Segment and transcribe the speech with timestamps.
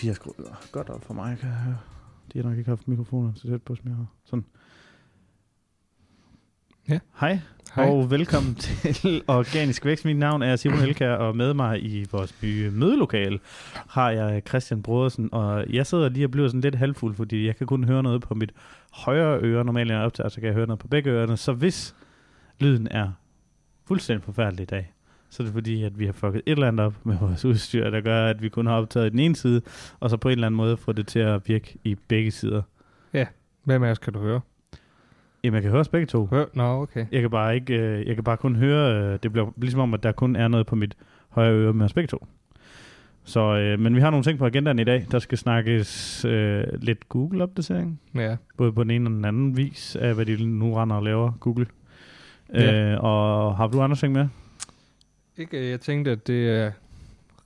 [0.00, 1.78] de har skruet godt op for mig, kan jeg høre.
[2.32, 4.06] De har nok ikke haft mikrofoner så tæt på, som jeg har.
[4.24, 4.44] Sådan.
[6.88, 6.98] Ja.
[7.20, 7.40] Hej,
[7.74, 7.88] Hej.
[7.88, 8.54] og velkommen
[9.00, 10.04] til Organisk Vækst.
[10.04, 13.38] Mit navn er Simon Elkær, og med mig i vores nye mødelokale
[13.74, 17.56] har jeg Christian Brodersen, og jeg sidder lige og bliver sådan lidt halvfuld, fordi jeg
[17.56, 18.52] kan kun høre noget på mit
[18.92, 19.64] højre øre.
[19.64, 21.36] Normalt, når jeg optager, så kan jeg høre noget på begge ørerne.
[21.36, 21.94] Så hvis
[22.58, 23.12] lyden er
[23.84, 24.92] fuldstændig forfærdelig i dag,
[25.30, 27.90] så er det fordi, at vi har fucket et eller andet op med vores udstyr,
[27.90, 29.62] der gør, at vi kun har optaget den ene side,
[30.00, 32.62] og så på en eller anden måde få det til at virke i begge sider.
[33.64, 34.40] Hvem af os kan du høre?
[35.44, 36.26] Jamen, jeg kan høre os begge to.
[36.26, 36.44] Hør?
[36.54, 37.06] Nå, okay.
[37.12, 39.94] Jeg kan bare ikke, øh, jeg kan bare kun høre, øh, det bliver ligesom om,
[39.94, 40.96] at der kun er noget på mit
[41.28, 42.26] højre øre med os begge to.
[43.24, 45.06] Så, øh, men vi har nogle ting på agendaen i dag.
[45.10, 48.00] Der skal snakkes øh, lidt Google-opdatering.
[48.14, 48.36] Ja.
[48.56, 51.32] Både på den ene og den anden vis af, hvad de nu render og laver,
[51.40, 51.66] Google.
[52.54, 52.92] Ja.
[52.92, 54.28] Øh, og har du andre ting med?
[55.38, 56.70] Ikke, jeg tænkte, at det er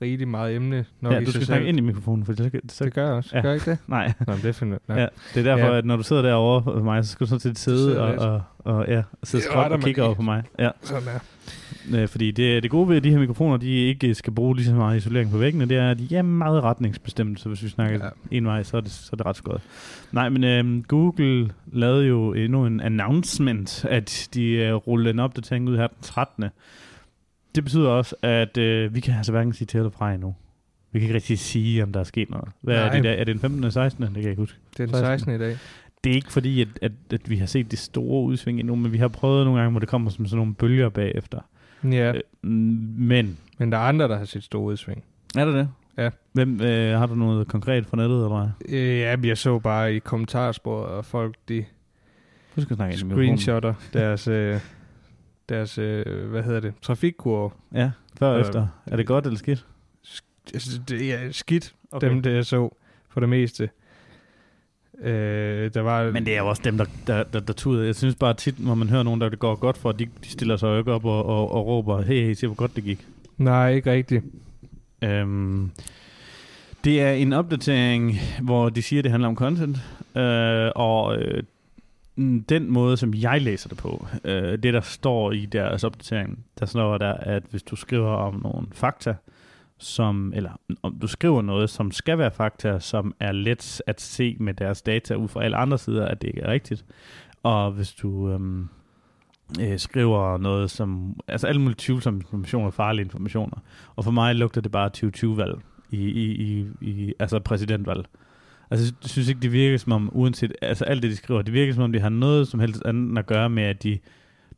[0.03, 2.85] rigtig meget emne nok ja, i du skal snakke ind i mikrofonen, for så, så,
[2.85, 3.31] Det gør jeg også.
[3.37, 3.43] Ja.
[3.43, 3.79] Gør ikke det?
[3.89, 5.79] Nej, Nå, men det finder ja, det er derfor, Ja.
[5.79, 8.43] at når du sidder derovre med mig, så skal du sådan set sidde og, og,
[8.75, 10.43] og, ja, sidde Det skråt og kigge over på mig.
[10.59, 10.71] Ja.
[10.83, 11.19] Sådan er.
[11.95, 14.67] Øh, fordi det, det gode ved, at de her mikrofoner, de ikke skal bruge lige
[14.67, 17.69] så meget isolering på væggene, det er, at de er meget retningsbestemte, så hvis vi
[17.69, 18.11] snakker Ja.
[18.31, 19.63] en vej, så er det, så er det ret skødt.
[20.13, 25.69] Nej, men øh, Google lavede jo endnu en announcement, at de øh, rullede en opdatering
[25.69, 26.45] ud her den 13.
[27.55, 30.35] Det betyder også, at øh, vi kan altså hverken sige til eller fra endnu.
[30.93, 32.49] Vi kan ikke rigtig sige, om der er sket noget.
[32.61, 32.95] Hvad er Nej.
[32.95, 33.11] det der?
[33.11, 33.59] Er det den 15.
[33.61, 34.03] eller 16.
[34.05, 34.59] Det kan jeg ikke huske.
[34.77, 35.07] Det er den 16.
[35.19, 35.35] 16.
[35.35, 35.57] i dag.
[36.05, 38.93] Det er ikke fordi, at, at, at vi har set det store udsving endnu, men
[38.93, 41.41] vi har prøvet nogle gange, hvor det kommer som sådan nogle bølger bagefter.
[41.85, 45.05] Ja, Øh, men men der er andre, der har set store udsving.
[45.37, 45.69] Er det det?
[45.99, 46.11] Ja.
[46.33, 48.79] Hvem, øh, har du noget konkret fra nettet, eller hvad?
[48.79, 51.65] Øh, ja, jeg så bare i kommentarsporet, og folk de
[52.57, 54.61] Du skal snakke screenshotter deres, øh,
[55.51, 57.51] deres øh, hvad hedder det, trafikkurve.
[57.75, 58.67] Ja, før og Øh, efter.
[58.87, 59.67] Er det godt eller skidt?
[60.55, 62.09] Altså, det er skidt, okay.
[62.09, 62.77] dem det jeg så,
[63.09, 63.71] for det meste.
[65.03, 66.11] Øh, der var...
[66.11, 67.85] Men det er jo også dem, der, der, der, der tuder.
[67.85, 70.29] Jeg synes bare tit, når man hører nogen, der det går godt for, de, de
[70.29, 72.85] stiller sig jo ikke op og, og, og råber, hey, hey, se hvor godt det
[72.85, 73.07] gik.
[73.39, 74.25] Nej, ikke rigtigt.
[75.03, 75.71] Øhm,
[76.85, 79.77] det er en opdatering, hvor de siger, at det handler om content.
[80.17, 81.43] Øh, og øh,
[82.21, 86.45] Mm, den måde, som jeg læser det på, øh, det der står i deres opdatering,
[86.59, 89.15] der står der, at hvis du skriver om nogle fakta,
[89.79, 90.51] som, eller
[90.83, 94.83] om du skriver noget, som skal være fakta, som er let at se med deres
[94.83, 96.85] data ud fra alle andre sider, at det ikke er rigtigt.
[97.43, 98.69] Og hvis du øhm,
[99.61, 103.57] øh, skriver noget som, altså alle mulige tvivlsomme informationer, farlige informationer.
[103.97, 105.59] Og for mig lugter det bare 2020-valg,
[105.91, 108.07] i, i, i, i, altså præsidentvalg.
[108.71, 111.55] Altså jeg synes ikke, det virker som om, uanset, altså alt det, de skriver, det
[111.55, 113.99] virker som om, det har noget som helst andet at gøre med, at de,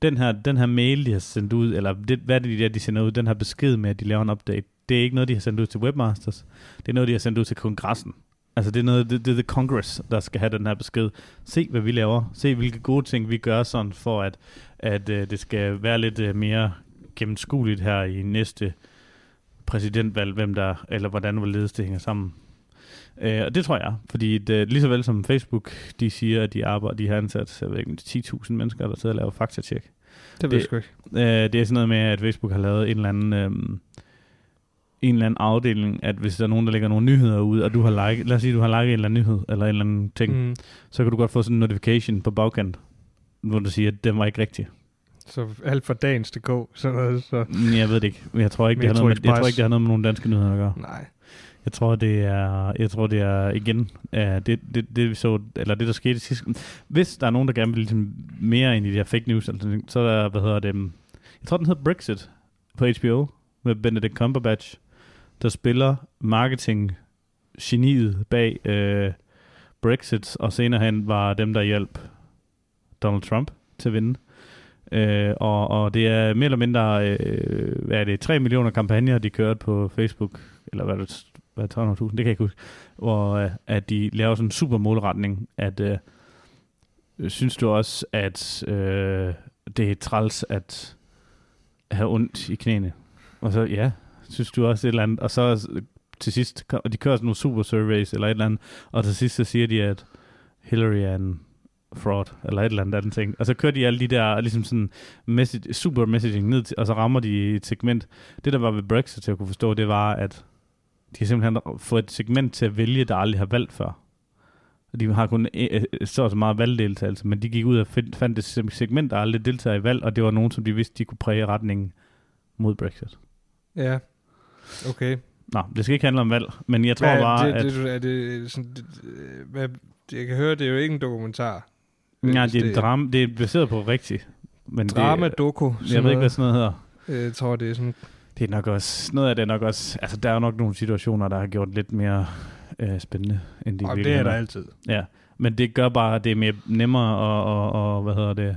[0.03, 2.69] den her, den her mail, de har sendt ud, eller det, hvad er det, der,
[2.69, 5.15] de sender ud, den her besked med, at de laver en update, det er ikke
[5.15, 6.45] noget, de har sendt ud til webmasters.
[6.79, 8.13] Det er noget, de har sendt ud til kongressen.
[8.57, 11.11] Altså det er noget, det, det er the Congress, der skal have den her besked.
[11.45, 12.31] Se, hvad vi laver.
[12.35, 14.39] Se, hvilke gode ting vi gør sådan, for at,
[14.79, 16.73] at uh, det skal være lidt uh, mere
[17.17, 18.73] gennemskueligt her i næste
[19.67, 22.35] præsidentvalg, hvem der, eller hvordan hvorledes det hænger sammen.
[23.17, 26.53] Uh, og det tror jeg, fordi det, lige så vel som Facebook, de siger, at
[26.53, 29.91] de arbejder, de har ansat jeg ved ikke, 10.000 mennesker, der sidder og laver faktatjek.
[30.41, 30.89] Det ved jeg sgu ikke.
[31.13, 33.33] Øh, det er sådan noget med, at Facebook har lavet en eller anden...
[33.33, 33.81] Øhm,
[35.03, 37.75] en eller anden afdeling, at hvis der er nogen, der lægger nogle nyheder ud, og
[37.75, 39.69] du har like, lad os sige, du har liket en eller anden nyhed, eller en
[39.69, 40.55] eller anden ting, mm.
[40.91, 42.79] Så kan du godt få sådan en notification på bagkant,
[43.41, 44.69] hvor du siger, at den var ikke rigtig.
[45.27, 47.45] Så alt for dagens DK, sådan noget, så...
[47.49, 48.23] Mm, Jeg ved det ikke.
[48.35, 50.05] Jeg tror ikke, det har, noget med, jeg tror ikke, det har noget med nogle
[50.05, 50.73] danske nyheder at gøre.
[50.77, 51.07] Nej.
[51.65, 53.79] Jeg tror, det er, jeg tror, det er igen,
[54.13, 56.45] uh, det, det, det, vi så, eller det, der skete sidst.
[56.89, 59.49] Hvis der er nogen, der gerne vil ligesom mere ind i de her fake news,
[59.49, 60.93] eller sådan så er der, hvad hedder det, um,
[61.43, 62.31] jeg tror, den hedder Brexit
[62.79, 63.27] på HBO,
[63.63, 64.79] med Benedict Cumberbatch,
[65.43, 66.93] der spiller marketing
[67.63, 69.13] geniet bag uh,
[69.83, 71.99] Brexit, og senere hen var dem, der hjalp
[73.03, 74.19] Donald Trump til at vinde.
[74.93, 79.19] Øh, og, og det er mere eller mindre, øh, hvad er det, 3 millioner kampagner,
[79.19, 82.61] de kørte på Facebook, eller hvad det, hvad 300.000, det kan jeg ikke huske,
[82.97, 85.99] hvor øh, at de laver sådan en super målretning, at øh,
[87.29, 89.35] synes du også, at øh,
[89.77, 90.97] det er træls at
[91.91, 92.93] have ondt i knæene?
[93.41, 93.91] Og så, ja,
[94.29, 95.69] synes du også et eller andet, og så
[96.21, 98.61] til sidst, og de kører sådan nogle super surveys eller et eller andet,
[98.93, 100.05] og til sidst så siger de, at
[100.63, 101.41] Hillary er en
[101.95, 103.35] fraud, eller et eller andet andet ting.
[103.39, 104.91] Og så kører de alle de der, ligesom sådan,
[105.27, 108.09] message, super messaging ned til, og så rammer de et segment.
[108.45, 110.45] Det, der var ved Brexit, til at kunne forstå, det var, at
[111.13, 113.99] de har simpelthen fået et segment til at vælge, der aldrig har valgt før.
[114.93, 117.87] Og De har kun øh, øh, så så meget valgdeltagelse, men de gik ud og
[118.15, 120.95] fandt et segment, der aldrig deltager i valg, og det var nogen, som de vidste,
[120.99, 121.93] de kunne præge retningen
[122.57, 123.19] mod Brexit.
[123.77, 123.99] Ja.
[124.89, 125.17] Okay.
[125.53, 127.65] Nå, det skal ikke handle om valg, men jeg tror Hvad, bare, det, at...
[127.65, 128.85] det, er det, sådan, det,
[129.47, 129.69] hvad,
[130.13, 131.69] jeg kan høre, det er jo ikke en dokumentar.
[132.21, 134.29] Hvis det er, en drama, det er baseret på rigtigt.
[134.67, 135.73] Men Drama, det, doku.
[135.93, 136.55] jeg ved ikke, hvad sådan noget
[137.09, 137.23] hedder.
[137.25, 137.95] Jeg tror, det er sådan...
[138.43, 140.57] Det er nok også, noget af det er nok også, altså der er jo nok
[140.57, 142.27] nogle situationer, der har gjort lidt mere
[142.79, 144.65] øh, spændende, end de Og det er der altid.
[144.89, 145.05] Ja,
[145.39, 148.57] men det gør bare, at det er mere nemmere og, og, og hvad hedder det,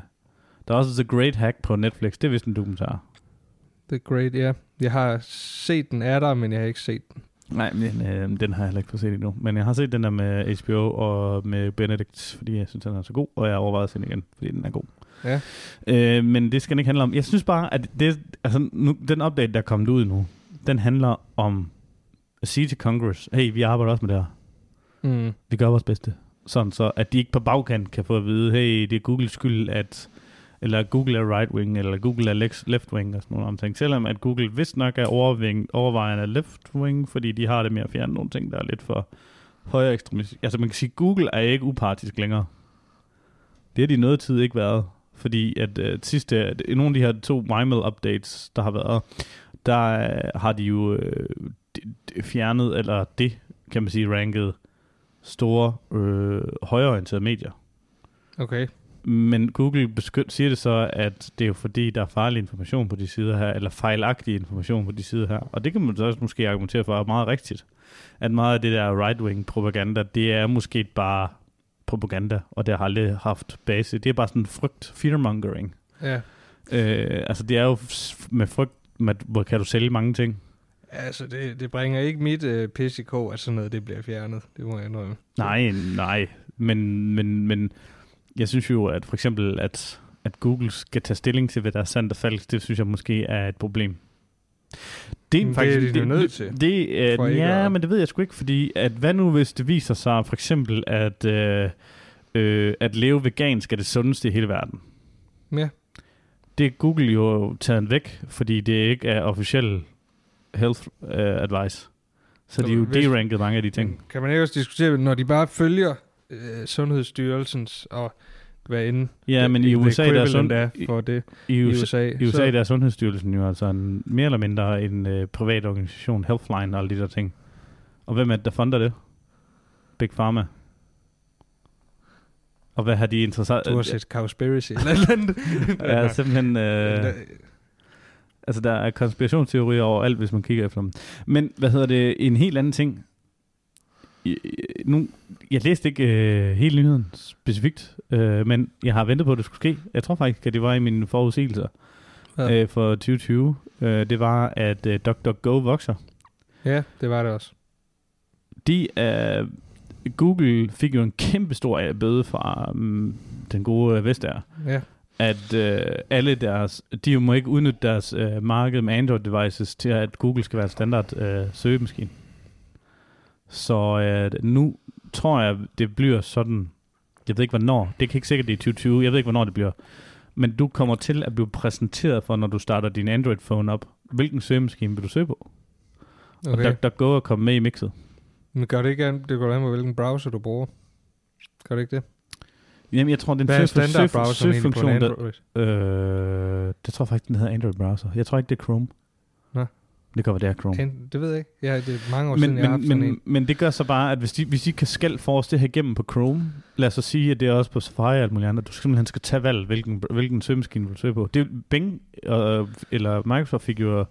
[0.68, 3.04] der er også The Great Hack på Netflix, det er vist en dokumentar.
[3.90, 4.54] The Great, ja.
[4.82, 7.24] Jeg har set den er der, men jeg har ikke set den.
[7.50, 9.36] Nej, men øh, den har jeg heller ikke fået set endnu.
[9.42, 12.96] Men jeg har set den der med HBO og med Benedict, fordi jeg synes, den
[12.96, 14.84] er så god, og jeg overvejer at se den igen, fordi den er god.
[15.26, 15.40] Ja.
[15.88, 17.14] Øh, men det skal den ikke handle om.
[17.14, 20.26] Jeg synes bare, at det, altså, nu, den update, der er kommet ud nu,
[20.68, 21.72] den handler om
[22.42, 24.36] at sige til Congress, hey, vi arbejder også med det her.
[25.10, 25.34] Mm.
[25.50, 26.14] Vi gør vores bedste.
[26.48, 29.32] Sådan så, at de ikke på bagkant kan få at vide, hey, det er Googles
[29.32, 30.10] skyld, at
[30.62, 32.34] eller Google er right wing, eller Google er
[32.68, 33.78] left wing, og sådan nogle ting.
[33.78, 37.82] Selvom at Google vist nok er overving, overvejende left wing, fordi de har det med
[37.82, 39.08] at fjerne nogle ting, der er lidt for
[39.66, 40.44] højere ekstremistisk.
[40.44, 42.46] Altså man kan sige, at Google er ikke upartisk længere.
[43.76, 44.86] Det har de noget tid ikke været.
[45.16, 49.02] Fordi at uh, sidste, at nogle af de her to MyMail updates, der har været,
[49.66, 53.40] der uh, har de jo uh, fjernet, eller det,
[53.72, 54.54] kan man sige, ranket
[55.26, 57.52] store, øh, højreorienterede medier.
[58.38, 58.68] Okay.
[59.04, 62.88] Men Google beskyt, siger det så, at det er jo fordi, der er farlig information
[62.88, 65.50] på de sider her, eller fejlagtig information på de sider her.
[65.52, 67.66] Og det kan man så også måske argumentere for er meget rigtigt.
[68.20, 71.28] At meget af det der right-wing propaganda, det er måske bare
[71.86, 73.98] propaganda, og det har aldrig haft base.
[73.98, 75.76] Det er bare sådan frygt, fearmongering.
[76.02, 76.22] Ja.
[76.72, 77.78] Øh, altså det er jo
[78.30, 80.42] med frygt, med, hvor kan du sælge mange ting.
[80.90, 84.02] Altså, det, det bringer ikke mit øh, pis i kog, at sådan noget det bliver
[84.02, 84.44] fjernet.
[84.58, 85.16] Det må jeg indrømme.
[85.38, 86.28] Nej, nej.
[86.58, 87.72] Men, men, men
[88.36, 91.80] jeg synes jo, at for eksempel, at, at Google skal tage stilling til, hvad der
[91.80, 93.96] er sandt og falsk, det synes jeg måske er et problem.
[95.40, 97.98] Det Men det er de nødt til, Det, øh, ikke ja, at- men det ved
[97.98, 101.70] jeg sgu ikke, fordi at hvad nu hvis det viser sig for eksempel, at, øh,
[102.36, 104.82] øh, at leve vegansk er det sundeste i hele verden?
[105.52, 105.70] Ja.
[106.58, 109.82] Det er Google jo taget væk, fordi det ikke er officiel
[110.56, 111.88] health uh, advice.
[112.48, 114.02] Så de er jo deranket mange af de ting.
[114.10, 115.96] Kan man ikke også diskutere, når de bare følger
[116.30, 118.16] øh, Sundhedsstyrelsens og
[118.68, 121.66] hvad end Ja, men i the USA, der er, sund, er for det i, i
[121.66, 125.66] USA, i USA der er Sundhedsstyrelsen jo altså en, mere eller mindre en øh, privat
[125.66, 127.34] organisation, Healthline og alle de der ting.
[128.06, 128.94] Og hvem er det, der funder det?
[129.98, 130.46] Big Pharma.
[132.76, 133.66] Og hvad har de interesseret?
[133.66, 135.38] Du har set Cowspiracy eller et eller andet.
[135.80, 136.58] Ja, simpelthen...
[136.58, 137.14] Øh,
[138.48, 140.92] altså, der er konspirationsteorier over alt, hvis man kigger efter dem.
[141.26, 142.16] Men, hvad hedder det?
[142.20, 143.06] En helt anden ting.
[144.86, 145.08] Nu,
[145.52, 149.46] jeg læste ikke øh, hele nyheden specifikt, øh, men jeg har ventet på, at det
[149.46, 149.78] skulle ske.
[149.94, 151.68] Jeg tror faktisk, at det var i mine forudsigelser
[152.38, 152.62] Ja.
[152.62, 153.56] øh, for 2020.
[153.82, 155.94] Øh, det var, at øh, DuckDuckGo vokser.
[156.66, 157.52] ja, det var det også.
[158.68, 159.48] De, øh,
[160.18, 163.16] Google fik jo en kæmpe stor øh, bøde fra um,
[163.52, 164.42] den gode øh, Vestager.
[164.68, 164.82] Ja.
[165.20, 169.90] at øh, alle deres, de må ikke udnytte deres øh, marked med Android devices til
[169.90, 172.10] at Google skal være standard øh, søgemaskine.
[173.56, 174.76] Så øh, nu
[175.14, 176.72] tror jeg, det bliver sådan,
[177.28, 179.44] jeg ved ikke hvornår, det kan ikke sikkert det er 2020, jeg ved ikke hvornår
[179.44, 179.72] det bliver,
[180.36, 184.42] men du kommer til at blive præsenteret for, når du starter din Android-phone op, hvilken
[184.42, 185.52] søgemaskine vil du søge på?
[186.48, 186.58] Okay.
[186.58, 187.92] Og DuckDuckGo er kommet med i mixet.
[188.54, 190.66] Men gør det ikke an, det går an på, hvilken browser du bruger.
[191.70, 192.04] Gør det ikke det?
[192.92, 195.32] Jamen, jeg tror, den Hvad er søg- søg- egentlig på en søgefunktion, der,
[195.62, 198.10] øh, det tror jeg faktisk, den hedder Android browser.
[198.16, 198.88] Jeg tror ikke, det er Chrome.
[200.16, 200.82] Det kan være, det er Chrome.
[200.82, 201.52] An- det ved jeg ikke.
[201.62, 203.22] Ja, det er mange år men, siden, jeg har haft men, men, en.
[203.26, 205.60] men det gør så bare, at hvis de, hvis de kan skal for os det
[205.60, 208.24] her igennem på Chrome, lad os så sige, at det er også på Safari og
[208.24, 211.30] alt muligt andet, du simpelthen skal tage valg, hvilken, hvilken søgemaskine du vil søge på.
[211.34, 214.06] Det, Bing øh, eller Microsoft fik jo,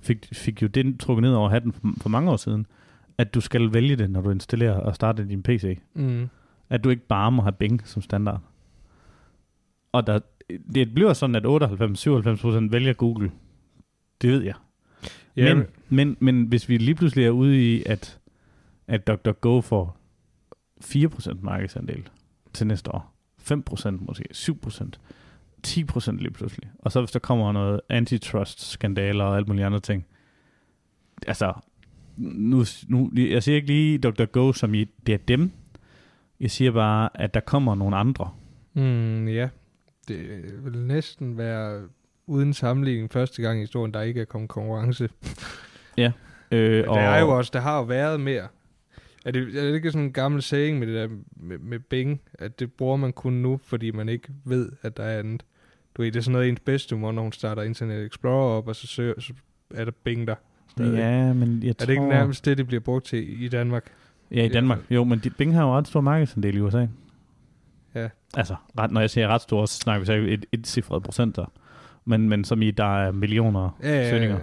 [0.00, 2.66] fik, fik jo det trukket ned over hatten for, for mange år siden,
[3.18, 5.78] at du skal vælge det, når du installerer og starter din PC.
[5.94, 6.28] Mm.
[6.70, 8.40] At du ikke bare må have Bing som standard.
[9.92, 10.18] Og der,
[10.74, 13.30] det bliver sådan, at 98-97% vælger Google.
[14.22, 14.54] Det ved jeg.
[15.36, 18.18] Ja, Men, men, men hvis vi lige pludselig er ude i, at,
[18.86, 19.96] at DuckDuckGo får
[20.84, 22.08] 4% markedsandel
[22.52, 24.88] til næste år, 5% måske, 7%,
[25.66, 30.06] 10% lige pludselig, og så hvis der kommer noget antitrust-skandaler og alt muligt andre ting,
[31.26, 31.52] altså,
[32.16, 35.50] nu, nu, jeg siger ikke lige DuckDuckGo, som i, det er dem,
[36.40, 38.30] jeg siger bare, at der kommer nogle andre.
[38.74, 39.48] Mm, ja.
[40.08, 41.88] Det vil næsten være
[42.26, 45.08] uden sammenligning første gang i historien, der ikke er kommet konkurrence.
[46.52, 48.48] Øh, Men der er jo også, der har jo været mere.
[49.24, 52.20] Er det, er det ikke sådan en gammel saying med det der med, med Bing,
[52.34, 55.44] at det bruger man kun nu, fordi man ikke ved, at der er andet?
[55.96, 58.76] Du ved, det er sådan noget ens bedstemor, når hun starter Internet Explorer op, og
[58.76, 59.32] så, søger, så
[59.74, 60.34] er der Bing der.
[60.70, 60.98] stadig.
[60.98, 61.86] Ja, men jeg er tror...
[61.86, 63.84] det ikke nærmest det, det bliver brugt til i Danmark?
[64.30, 64.78] Ja, i Danmark.
[64.90, 66.86] Jo, men Bing har jo ret stor markedsandel i USA.
[67.94, 68.08] Ja.
[68.36, 71.52] Altså, ret, når jeg siger ret stor, så snakker vi så et, et cifret procenter.
[72.08, 74.38] Men, men som i, der er millioner Ja, ja, søgninger.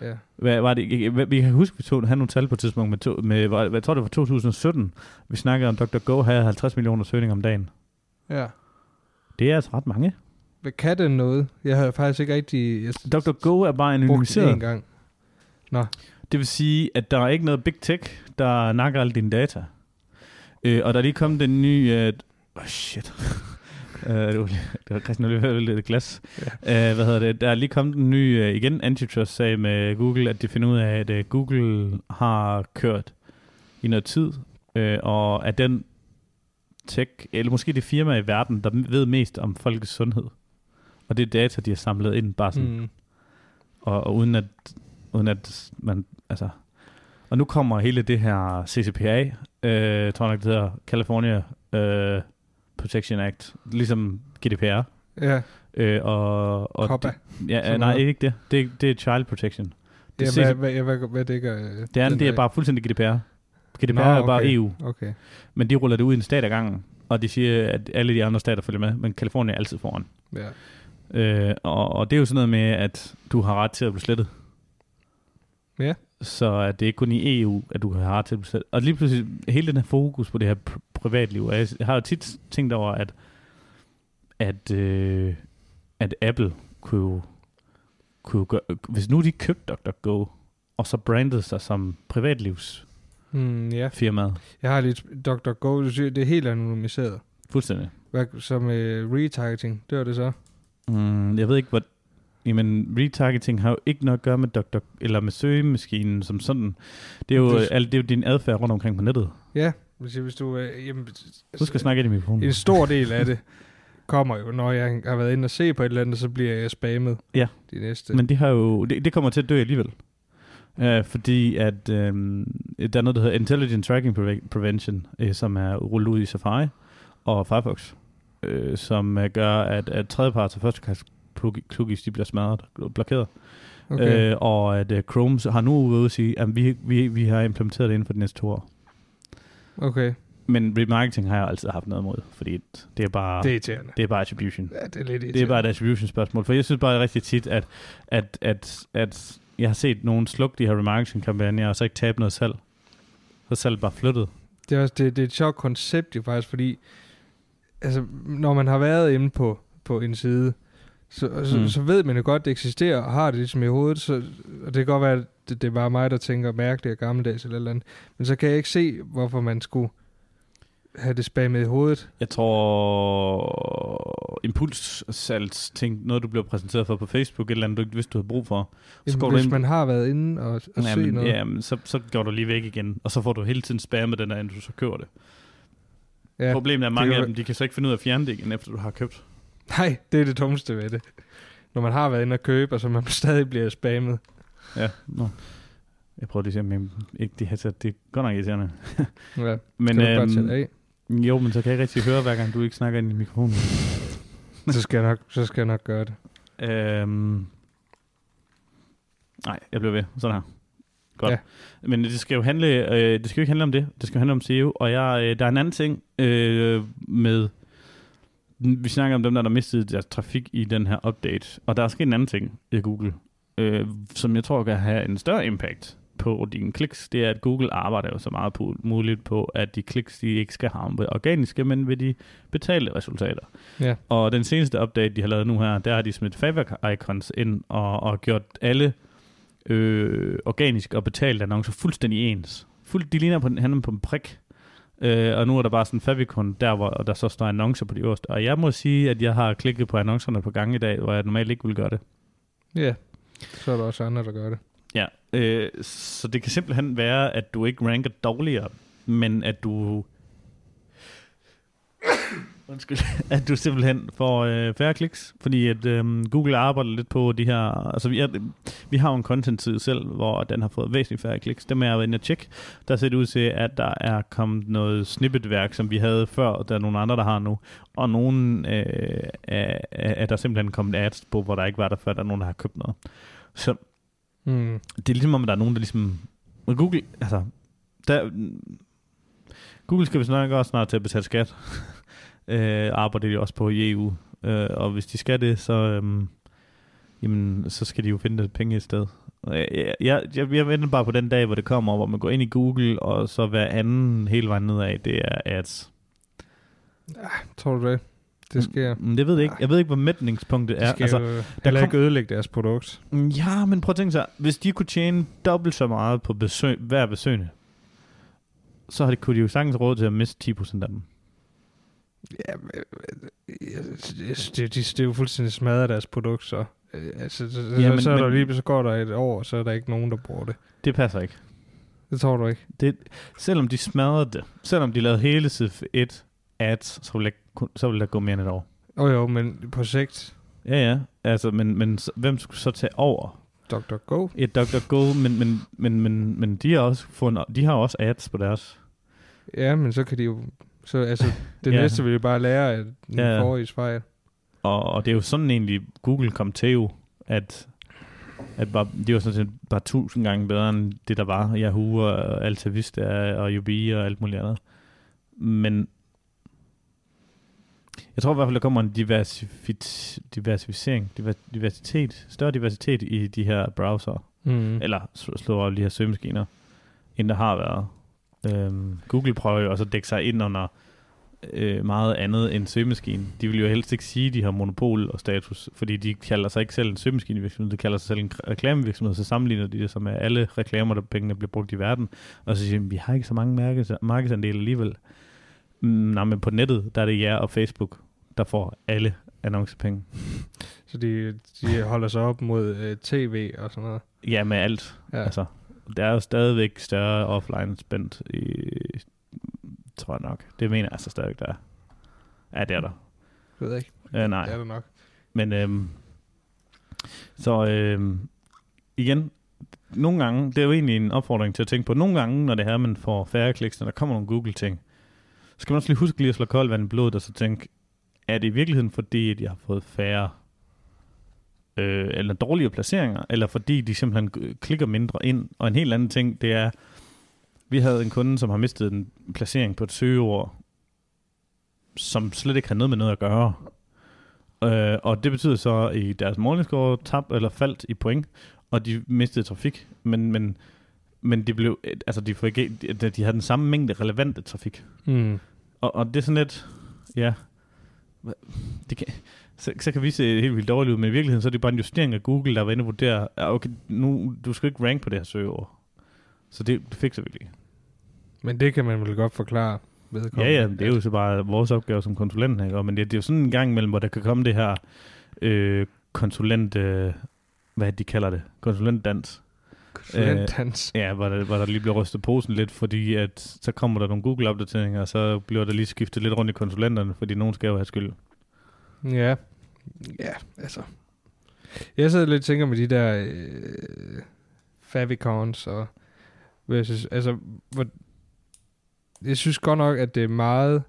[0.00, 0.14] ja, ja.
[0.36, 1.10] Hvad var det?
[1.12, 3.48] Hvad, vi kan huske, vi tog, havde nogle tal på et tidspunkt med, to, med
[3.48, 4.94] hvad, jeg tror det var 2017.
[5.28, 5.98] Vi snakkede om, Dr.
[5.98, 7.70] Go havde 50 millioner søgninger om dagen.
[8.30, 8.46] ja.
[9.38, 10.14] Det er altså ret mange.
[10.60, 11.46] Hvad kan den noget?
[11.64, 12.84] Jeg har faktisk ikke rigtig...
[12.84, 13.32] Jeg Dr.
[13.32, 14.52] Go er bare det anonymiseret.
[14.52, 14.84] en gang.
[16.32, 18.02] Det vil sige, at der er ikke noget big tech,
[18.38, 19.64] der nakker alle dine data.
[20.64, 21.90] Øh, og der er lige kommet den nye...
[21.92, 22.12] Øh,
[22.54, 23.12] oh shit.
[24.06, 26.20] uh, det, var, det var Christian Oliver, lidt glas.
[26.66, 26.90] Ja.
[26.90, 27.40] Uh, hvad hedder det?
[27.40, 30.78] Der er lige kommet en ny, uh, igen, antitrust-sag med Google, at de finder ud
[30.78, 33.14] af, at uh, Google har kørt
[33.82, 34.32] i noget tid,
[34.78, 35.84] uh, og at den
[36.88, 40.24] tech, eller måske det firma i verden, der ved mest om folkets sundhed.
[41.08, 42.88] Og det er data, de har samlet ind, bare sådan Mm.
[43.80, 44.44] og, og uden at
[45.12, 46.48] uden at man altså
[47.30, 49.20] og nu kommer hele det her CCPA,
[49.62, 51.42] øh, tror jeg nok det hedder California
[51.72, 52.22] øh,
[52.80, 54.82] Protection Act, ligesom GDPR.
[55.20, 55.40] Ja,
[55.74, 57.08] Øh, og, og COPPA.
[57.40, 58.06] Det, ja, nej, noget.
[58.06, 58.32] ikke det.
[58.50, 58.70] det.
[58.80, 59.66] Det er Child Protection.
[59.66, 62.50] Ja, Det hvad, ses- hvad, hvad, hvad dækker øh, Det andet, den det er bare
[62.54, 63.16] fuldstændig GDPR.
[63.84, 64.54] GDPR Nå, er bare okay.
[64.54, 65.12] EU, Okay.
[65.54, 68.14] men de ruller det ud i en stat ad gangen, og de siger, at alle
[68.14, 70.06] de andre stater følger med, men California er altid foran.
[70.34, 70.48] Ja.
[71.20, 73.92] Øh, og, og det er jo sådan noget med, at du har ret til at
[73.92, 74.26] blive slettet.
[75.78, 75.94] Ja.
[76.22, 78.68] Så at det er ikke kun i EU, at du har til slettet.
[78.72, 81.94] Og lige pludselig, hele den her fokus på det her pr- privatliv, og jeg har
[81.94, 83.14] jo tit tænkt over, at,
[84.38, 85.34] at, øh,
[86.00, 87.20] at Apple kunne jo,
[88.22, 90.26] kunne jo gøre, hvis nu de købte DuckDuckGo,
[90.76, 92.86] og så brandede sig som privatlivsfirmaet,
[93.32, 93.90] Mm, ja.
[94.62, 95.52] Jeg har lidt Dr.
[95.52, 97.20] Go, du siger, det er helt anonymiseret.
[97.50, 97.90] fuldstændig.
[98.10, 100.32] Hvad, som uh, retargeting, det var det så?
[100.88, 101.80] Mm, jeg ved ikke, hvad...
[102.46, 106.76] Jamen, retargeting har jo ikke noget at gøre med doktor, eller med søgemaskinen som sådan.
[107.28, 109.30] Det er jo, Det- alt, det er jo din adfærd rundt omkring på nettet.
[109.54, 110.56] Ja, hvis, hvis du...
[110.58, 111.08] Uh, jamen,
[111.58, 112.42] Husk at snakke ind i mikrofonen.
[112.42, 113.38] En stor del af det
[114.06, 116.52] kommer jo, når jeg har været inde og se på et eller andet, så bliver
[116.54, 117.18] jeg spammet.
[117.34, 117.46] Ja.
[117.70, 118.14] De næste.
[118.14, 119.86] Men det, har jo, det, det kommer til at dø alligevel.
[120.76, 122.44] Uh, fordi at um,
[122.78, 126.26] der er noget, der hedder Intelligent Tracking Preve- Prevention, uh, som er rullet ud i
[126.26, 126.66] Safari
[127.24, 127.92] og Firefox,
[128.48, 131.04] uh, som gør, at, at tredjeparts og førstekast
[131.76, 133.26] cookies, de bliver smadret og blokeret.
[133.90, 134.30] okay.
[134.30, 137.40] Øh, og at uh, Chrome har nu ude at sige, at vi, vi, vi har
[137.40, 138.70] implementeret det inden for de næste to år.
[139.76, 140.14] okay.
[140.46, 142.58] Men remarketing har jeg altid haft noget imod, fordi
[142.96, 144.70] det er bare, Det er det er bare attribution.
[144.72, 147.22] Ja, det er lidt Det er bare et attribution spørgsmål, for jeg synes bare rigtig
[147.22, 147.66] tit, at,
[148.08, 151.94] at, at, at jeg har set nogen slukke de her remarketing kampagner, og så ikke
[151.94, 152.54] tabe noget salg.
[153.48, 154.28] Så salget bare flyttet.
[154.68, 156.78] Det er, også, det, det er et sjovt koncept jo faktisk, fordi
[157.82, 160.52] altså, når man har været inde på, på en side,
[161.10, 161.68] så, så, Mm.
[161.68, 164.14] så ved man jo godt, det eksisterer, og har det ligesom i hovedet, så,
[164.66, 166.98] og det kan godt være, at det, det er bare mig, der tænker mærkeligt og
[166.98, 167.84] gammeldags eller eller andet,
[168.18, 169.88] men så kan jeg ikke se, hvorfor man skulle
[170.96, 172.08] have det spammet i hovedet.
[172.20, 177.82] Jeg tror, impulssalgs ting, noget du bliver præsenteret for på Facebook, et eller andet, du
[177.82, 178.68] ikke vidste, du havde brug for.
[179.06, 181.28] Så går Jamen, du hvis ind- man har været inde og, og se Jamen, noget.
[181.28, 184.18] jamen, så, så går du lige væk igen, og så får du hele tiden spammet
[184.18, 185.06] den der, inden du så køber det.
[186.38, 186.52] Ja.
[186.52, 188.00] Problemet er, at mange kan af dem, de kan så ikke finde ud af at
[188.00, 189.24] fjerne det igen, efter du har købt.
[189.78, 191.02] Nej, det er det dummeste ved det.
[191.74, 194.18] Når man har været inde og købe, og så man stadig bliver spammet.
[194.76, 195.28] Ja, nå.
[196.20, 198.70] Jeg prøver lige at se, om ikke det her det er godt nok irriterende.
[199.36, 200.68] Ja, Men, skal du bare øhm, det af?
[201.10, 203.14] jo, men så kan jeg ikke rigtig høre, hver gang du ikke snakker ind i
[203.14, 203.54] mikrofonen.
[204.72, 206.14] Så skal, jeg nok, så skal jeg nok gøre det.
[206.70, 207.46] øhm,
[209.46, 210.04] nej, jeg bliver ved.
[210.18, 210.42] Sådan her.
[211.18, 211.30] Godt.
[211.32, 211.38] Ja.
[211.82, 213.88] Men det skal jo handle, øh, det skal jo ikke handle om det.
[214.00, 214.72] Det skal handle om SEO.
[214.74, 217.48] Og jeg, øh, der er en anden ting øh, med...
[218.60, 221.60] Vi snakker om dem, der har mistet deres trafik i den her update.
[221.66, 223.14] Og der er sket en anden ting i Google,
[223.58, 227.08] øh, som jeg tror kan have en større impact på dine kliks.
[227.08, 230.26] Det er, at Google arbejder jo så meget på, muligt på, at de kliks, de
[230.28, 232.14] ikke skal havne ved organiske, men ved de
[232.50, 233.42] betalte resultater.
[233.80, 233.94] Ja.
[234.08, 237.32] Og den seneste update, de har lavet nu her, der har de smidt favor icons
[237.38, 238.92] ind og, og gjort alle
[239.66, 242.66] øh, organiske og betalte annoncer fuldstændig ens.
[242.84, 244.38] Fuld, de ligner på, den- på en prik.
[245.00, 247.86] Øh, og nu er der bare sådan en favicon der, hvor der så står annoncer
[247.86, 248.30] på de øverste.
[248.30, 251.12] Og jeg må sige, at jeg har klikket på annoncerne på gang i dag, hvor
[251.12, 252.00] jeg normalt ikke ville gøre det.
[252.74, 252.94] Ja,
[253.40, 254.58] så er der også andre, der gør det.
[254.94, 258.68] Ja, øh, så det kan simpelthen være, at du ikke ranker dårligere,
[259.06, 260.04] men at du...
[262.70, 262.98] Undskyld.
[263.36, 267.44] At du simpelthen får øh, færre kliks, fordi at øh, Google arbejder lidt på de
[267.44, 267.92] her...
[267.92, 268.28] Altså, vi, er,
[268.90, 271.64] vi har jo en content-side selv, hvor den har fået væsentligt færre kliks.
[271.64, 272.48] Dem er jeg inde og tjekke.
[272.88, 276.48] Der ser det ud til, at der er kommet noget snippetværk, som vi havde før,
[276.48, 277.58] og der er nogle andre, der har nu.
[277.96, 281.96] Og nogle øh, er, er der simpelthen kommet ads på, hvor der ikke var der
[281.96, 282.96] før, der er nogen, der har købt noget.
[283.54, 283.74] Så
[284.44, 284.80] Mm.
[284.96, 286.18] Det er ligesom om, der er nogen, der ligesom...
[286.66, 287.44] Google, altså...
[288.08, 288.30] Der,
[289.86, 291.54] Google skal vist nok også snart til at betale skat.
[292.50, 294.12] øh, arbejder de også på i EU.
[294.44, 295.72] Øh, og hvis de skal det, så...
[295.72, 296.28] Øhm,
[297.22, 299.06] jamen, så skal de jo finde det penge et sted.
[299.46, 302.30] Jeg, jeg, jeg, jeg, venter bare på den dag, hvor det kommer, hvor man går
[302.30, 305.92] ind i Google, og så hver anden hele vejen nedad, det er ads.
[307.56, 308.00] Tror du det?
[308.52, 308.94] Det sker.
[308.98, 309.54] Mm, Det ved jeg ikke.
[309.60, 310.90] Jeg ved ikke, hvor mætningspunktet Det er.
[310.90, 311.26] skal Altså, jo
[311.64, 313.00] heller kom- ikke ødelægge deres produkt.
[313.10, 316.32] Mm, Ja, men prøv at tænke sig, hvis de kunne tjene dobbelt så meget på
[316.32, 317.48] besøg, hver besøgende,
[318.88, 321.02] så har de, kunne de jo sagtens råd til at miste 10% af dem.
[322.48, 326.64] Ja, øh, synes, det, de, det er jo fuldstændig smadret deres produkt, så.
[326.94, 328.90] Øh, Altså, så, så, Ja, ja, men- så, er der men- lige, så går der
[328.94, 330.54] et år, og så er der ikke nogen, der bruger det.
[330.84, 331.34] Det passer ikke.
[332.10, 332.66] Det tror du ikke?
[332.80, 332.96] Det,
[333.38, 336.24] selvom de smadrede det, selvom de lavede hele side 1
[336.58, 338.66] ads, så ville, kun- så ville der gå mere end et år.
[338.96, 340.36] Åh oh, jo, men på sigt,
[340.66, 340.98] Ja, ja.
[341.24, 343.40] Altså, men, men hvem skulle så tage over?
[343.70, 343.96] Dr.
[343.96, 344.28] Go.
[344.34, 348.28] Et DuckDuckGo, men, men, men, men, men de, har også fundet, de har også ads
[348.28, 348.80] på deres.
[349.56, 350.40] Ja, men så kan de jo...
[350.84, 351.24] Så, altså,
[351.64, 351.80] det Ja.
[351.80, 354.00] næste vil jo bare lære af den Ja, forrige fejl.
[354.62, 356.90] Og, og det er jo sådan egentlig, Google kom til jo,
[357.26, 357.68] at,
[358.56, 361.56] at bare, det var sådan set bare tusind gange bedre end det, der var.
[361.56, 364.58] Yahoo og Alta Vista og UB og alt muligt andet.
[365.36, 365.88] Men
[368.16, 373.26] jeg tror i hvert fald, der kommer en diversifit, diversificering, diver, diversitet, større diversitet i
[373.26, 374.82] de her browser, Mm.
[374.82, 376.44] eller slå over de her søgemaskiner,
[377.16, 377.86] end der har været.
[378.46, 380.66] Øhm, Google prøver jo også at dække sig ind under
[381.52, 383.26] øh, meget andet end søgemaskine.
[383.40, 386.48] De vil jo helst ikke sige, at de har monopol og status, fordi de kalder
[386.48, 389.90] sig ikke selv en søgemaskinevirksomhed, de kalder sig selv en reklamevirksomhed, så sammenligner de det
[389.90, 392.08] som med alle reklamer, der pengene bliver brugt i verden,
[392.44, 394.94] og så siger de, vi har ikke så mange markeds- markedsandele alligevel.
[395.80, 397.98] Mm, nej, men på nettet, der er det jer og Facebook,
[398.38, 400.04] der får alle annoncepenge.
[400.86, 404.00] Så de, de holder sig op mod øh, tv og sådan noget.
[404.28, 404.98] Ja, med alt.
[405.12, 405.22] Ja.
[405.22, 405.44] Altså,
[405.96, 408.42] der er jo stadigvæk større offline spændt i,
[409.96, 410.44] tror jeg nok.
[410.60, 411.54] Det mener jeg altså stadigvæk, der er.
[412.52, 412.90] Ja, det er der.
[413.60, 413.90] Jeg ved ikke.
[414.14, 414.44] Øh, nej.
[414.44, 414.84] Det er det nok.
[415.32, 415.88] Men øhm,
[417.36, 418.28] så øhm,
[418.96, 419.30] igen,
[419.90, 422.54] nogle gange, det er jo egentlig en opfordring til at tænke på, nogle gange, når
[422.54, 424.80] det her, man får færre kliks, når der kommer nogle Google-ting,
[425.50, 427.32] så skal man også lige huske lige at slå koldt vand i blodet, og så
[427.32, 427.68] tænke,
[428.28, 430.30] er det i virkeligheden fordi, at jeg har fået færre
[431.80, 435.48] øh, eller dårligere placeringer, eller fordi de simpelthen klikker mindre ind.
[435.58, 436.70] Og en helt anden ting, det er,
[437.68, 440.56] vi havde en kunde, som har mistet en placering på et søgeord,
[441.96, 443.52] som slet ikke har noget med noget at gøre.
[444.64, 448.26] Øh, og det betyder så, at i deres målingsscore tab eller faldt i point,
[448.70, 450.56] og de mistede trafik, men, men,
[451.20, 454.84] men de blev, altså de, fik, de, de havde den samme mængde relevante trafik.
[455.04, 455.38] Mm.
[455.80, 456.66] Og, og det er sådan lidt,
[457.16, 457.32] ja,
[458.90, 459.06] det kan,
[459.60, 461.60] så, så kan vi se helt vildt dårligt ud, men i virkeligheden så er det
[461.60, 464.66] bare en justering af Google, der var inde og vurdere, ja, okay, nu, du skal
[464.66, 465.76] ikke rank på det her søgeord.
[466.50, 467.50] Så det, det fikser vi lige.
[468.42, 469.78] Men det kan man vel godt forklare
[470.12, 470.52] Ja, vedkommende.
[470.52, 472.76] ja, det er jo så bare vores opgave som konsulent, ikke?
[472.76, 474.54] Og, men det, det er jo sådan en gang imellem, hvor der kan komme det
[474.54, 474.74] her
[475.42, 477.12] øh, konsulent, øh,
[477.74, 479.42] hvad de kalder det, konsulentdans.
[479.92, 480.92] Konsulentdans.
[480.94, 483.30] Ja, hvor der, hvor der lige bliver rystet posen lidt, fordi at
[483.62, 487.14] så kommer der nogle Google-opdateringer, og så bliver der lige skiftet lidt rundt i konsulenterne,
[487.18, 488.12] fordi nogen skal jo have skyld.
[489.04, 489.34] Ja.
[490.18, 490.82] Ja, altså.
[491.96, 494.22] Jeg sidder lidt og tænker med de der øh,
[494.82, 495.86] favicons og
[496.66, 497.36] versus, altså,
[497.70, 497.86] hvor,
[499.22, 500.82] jeg synes godt nok, at det er meget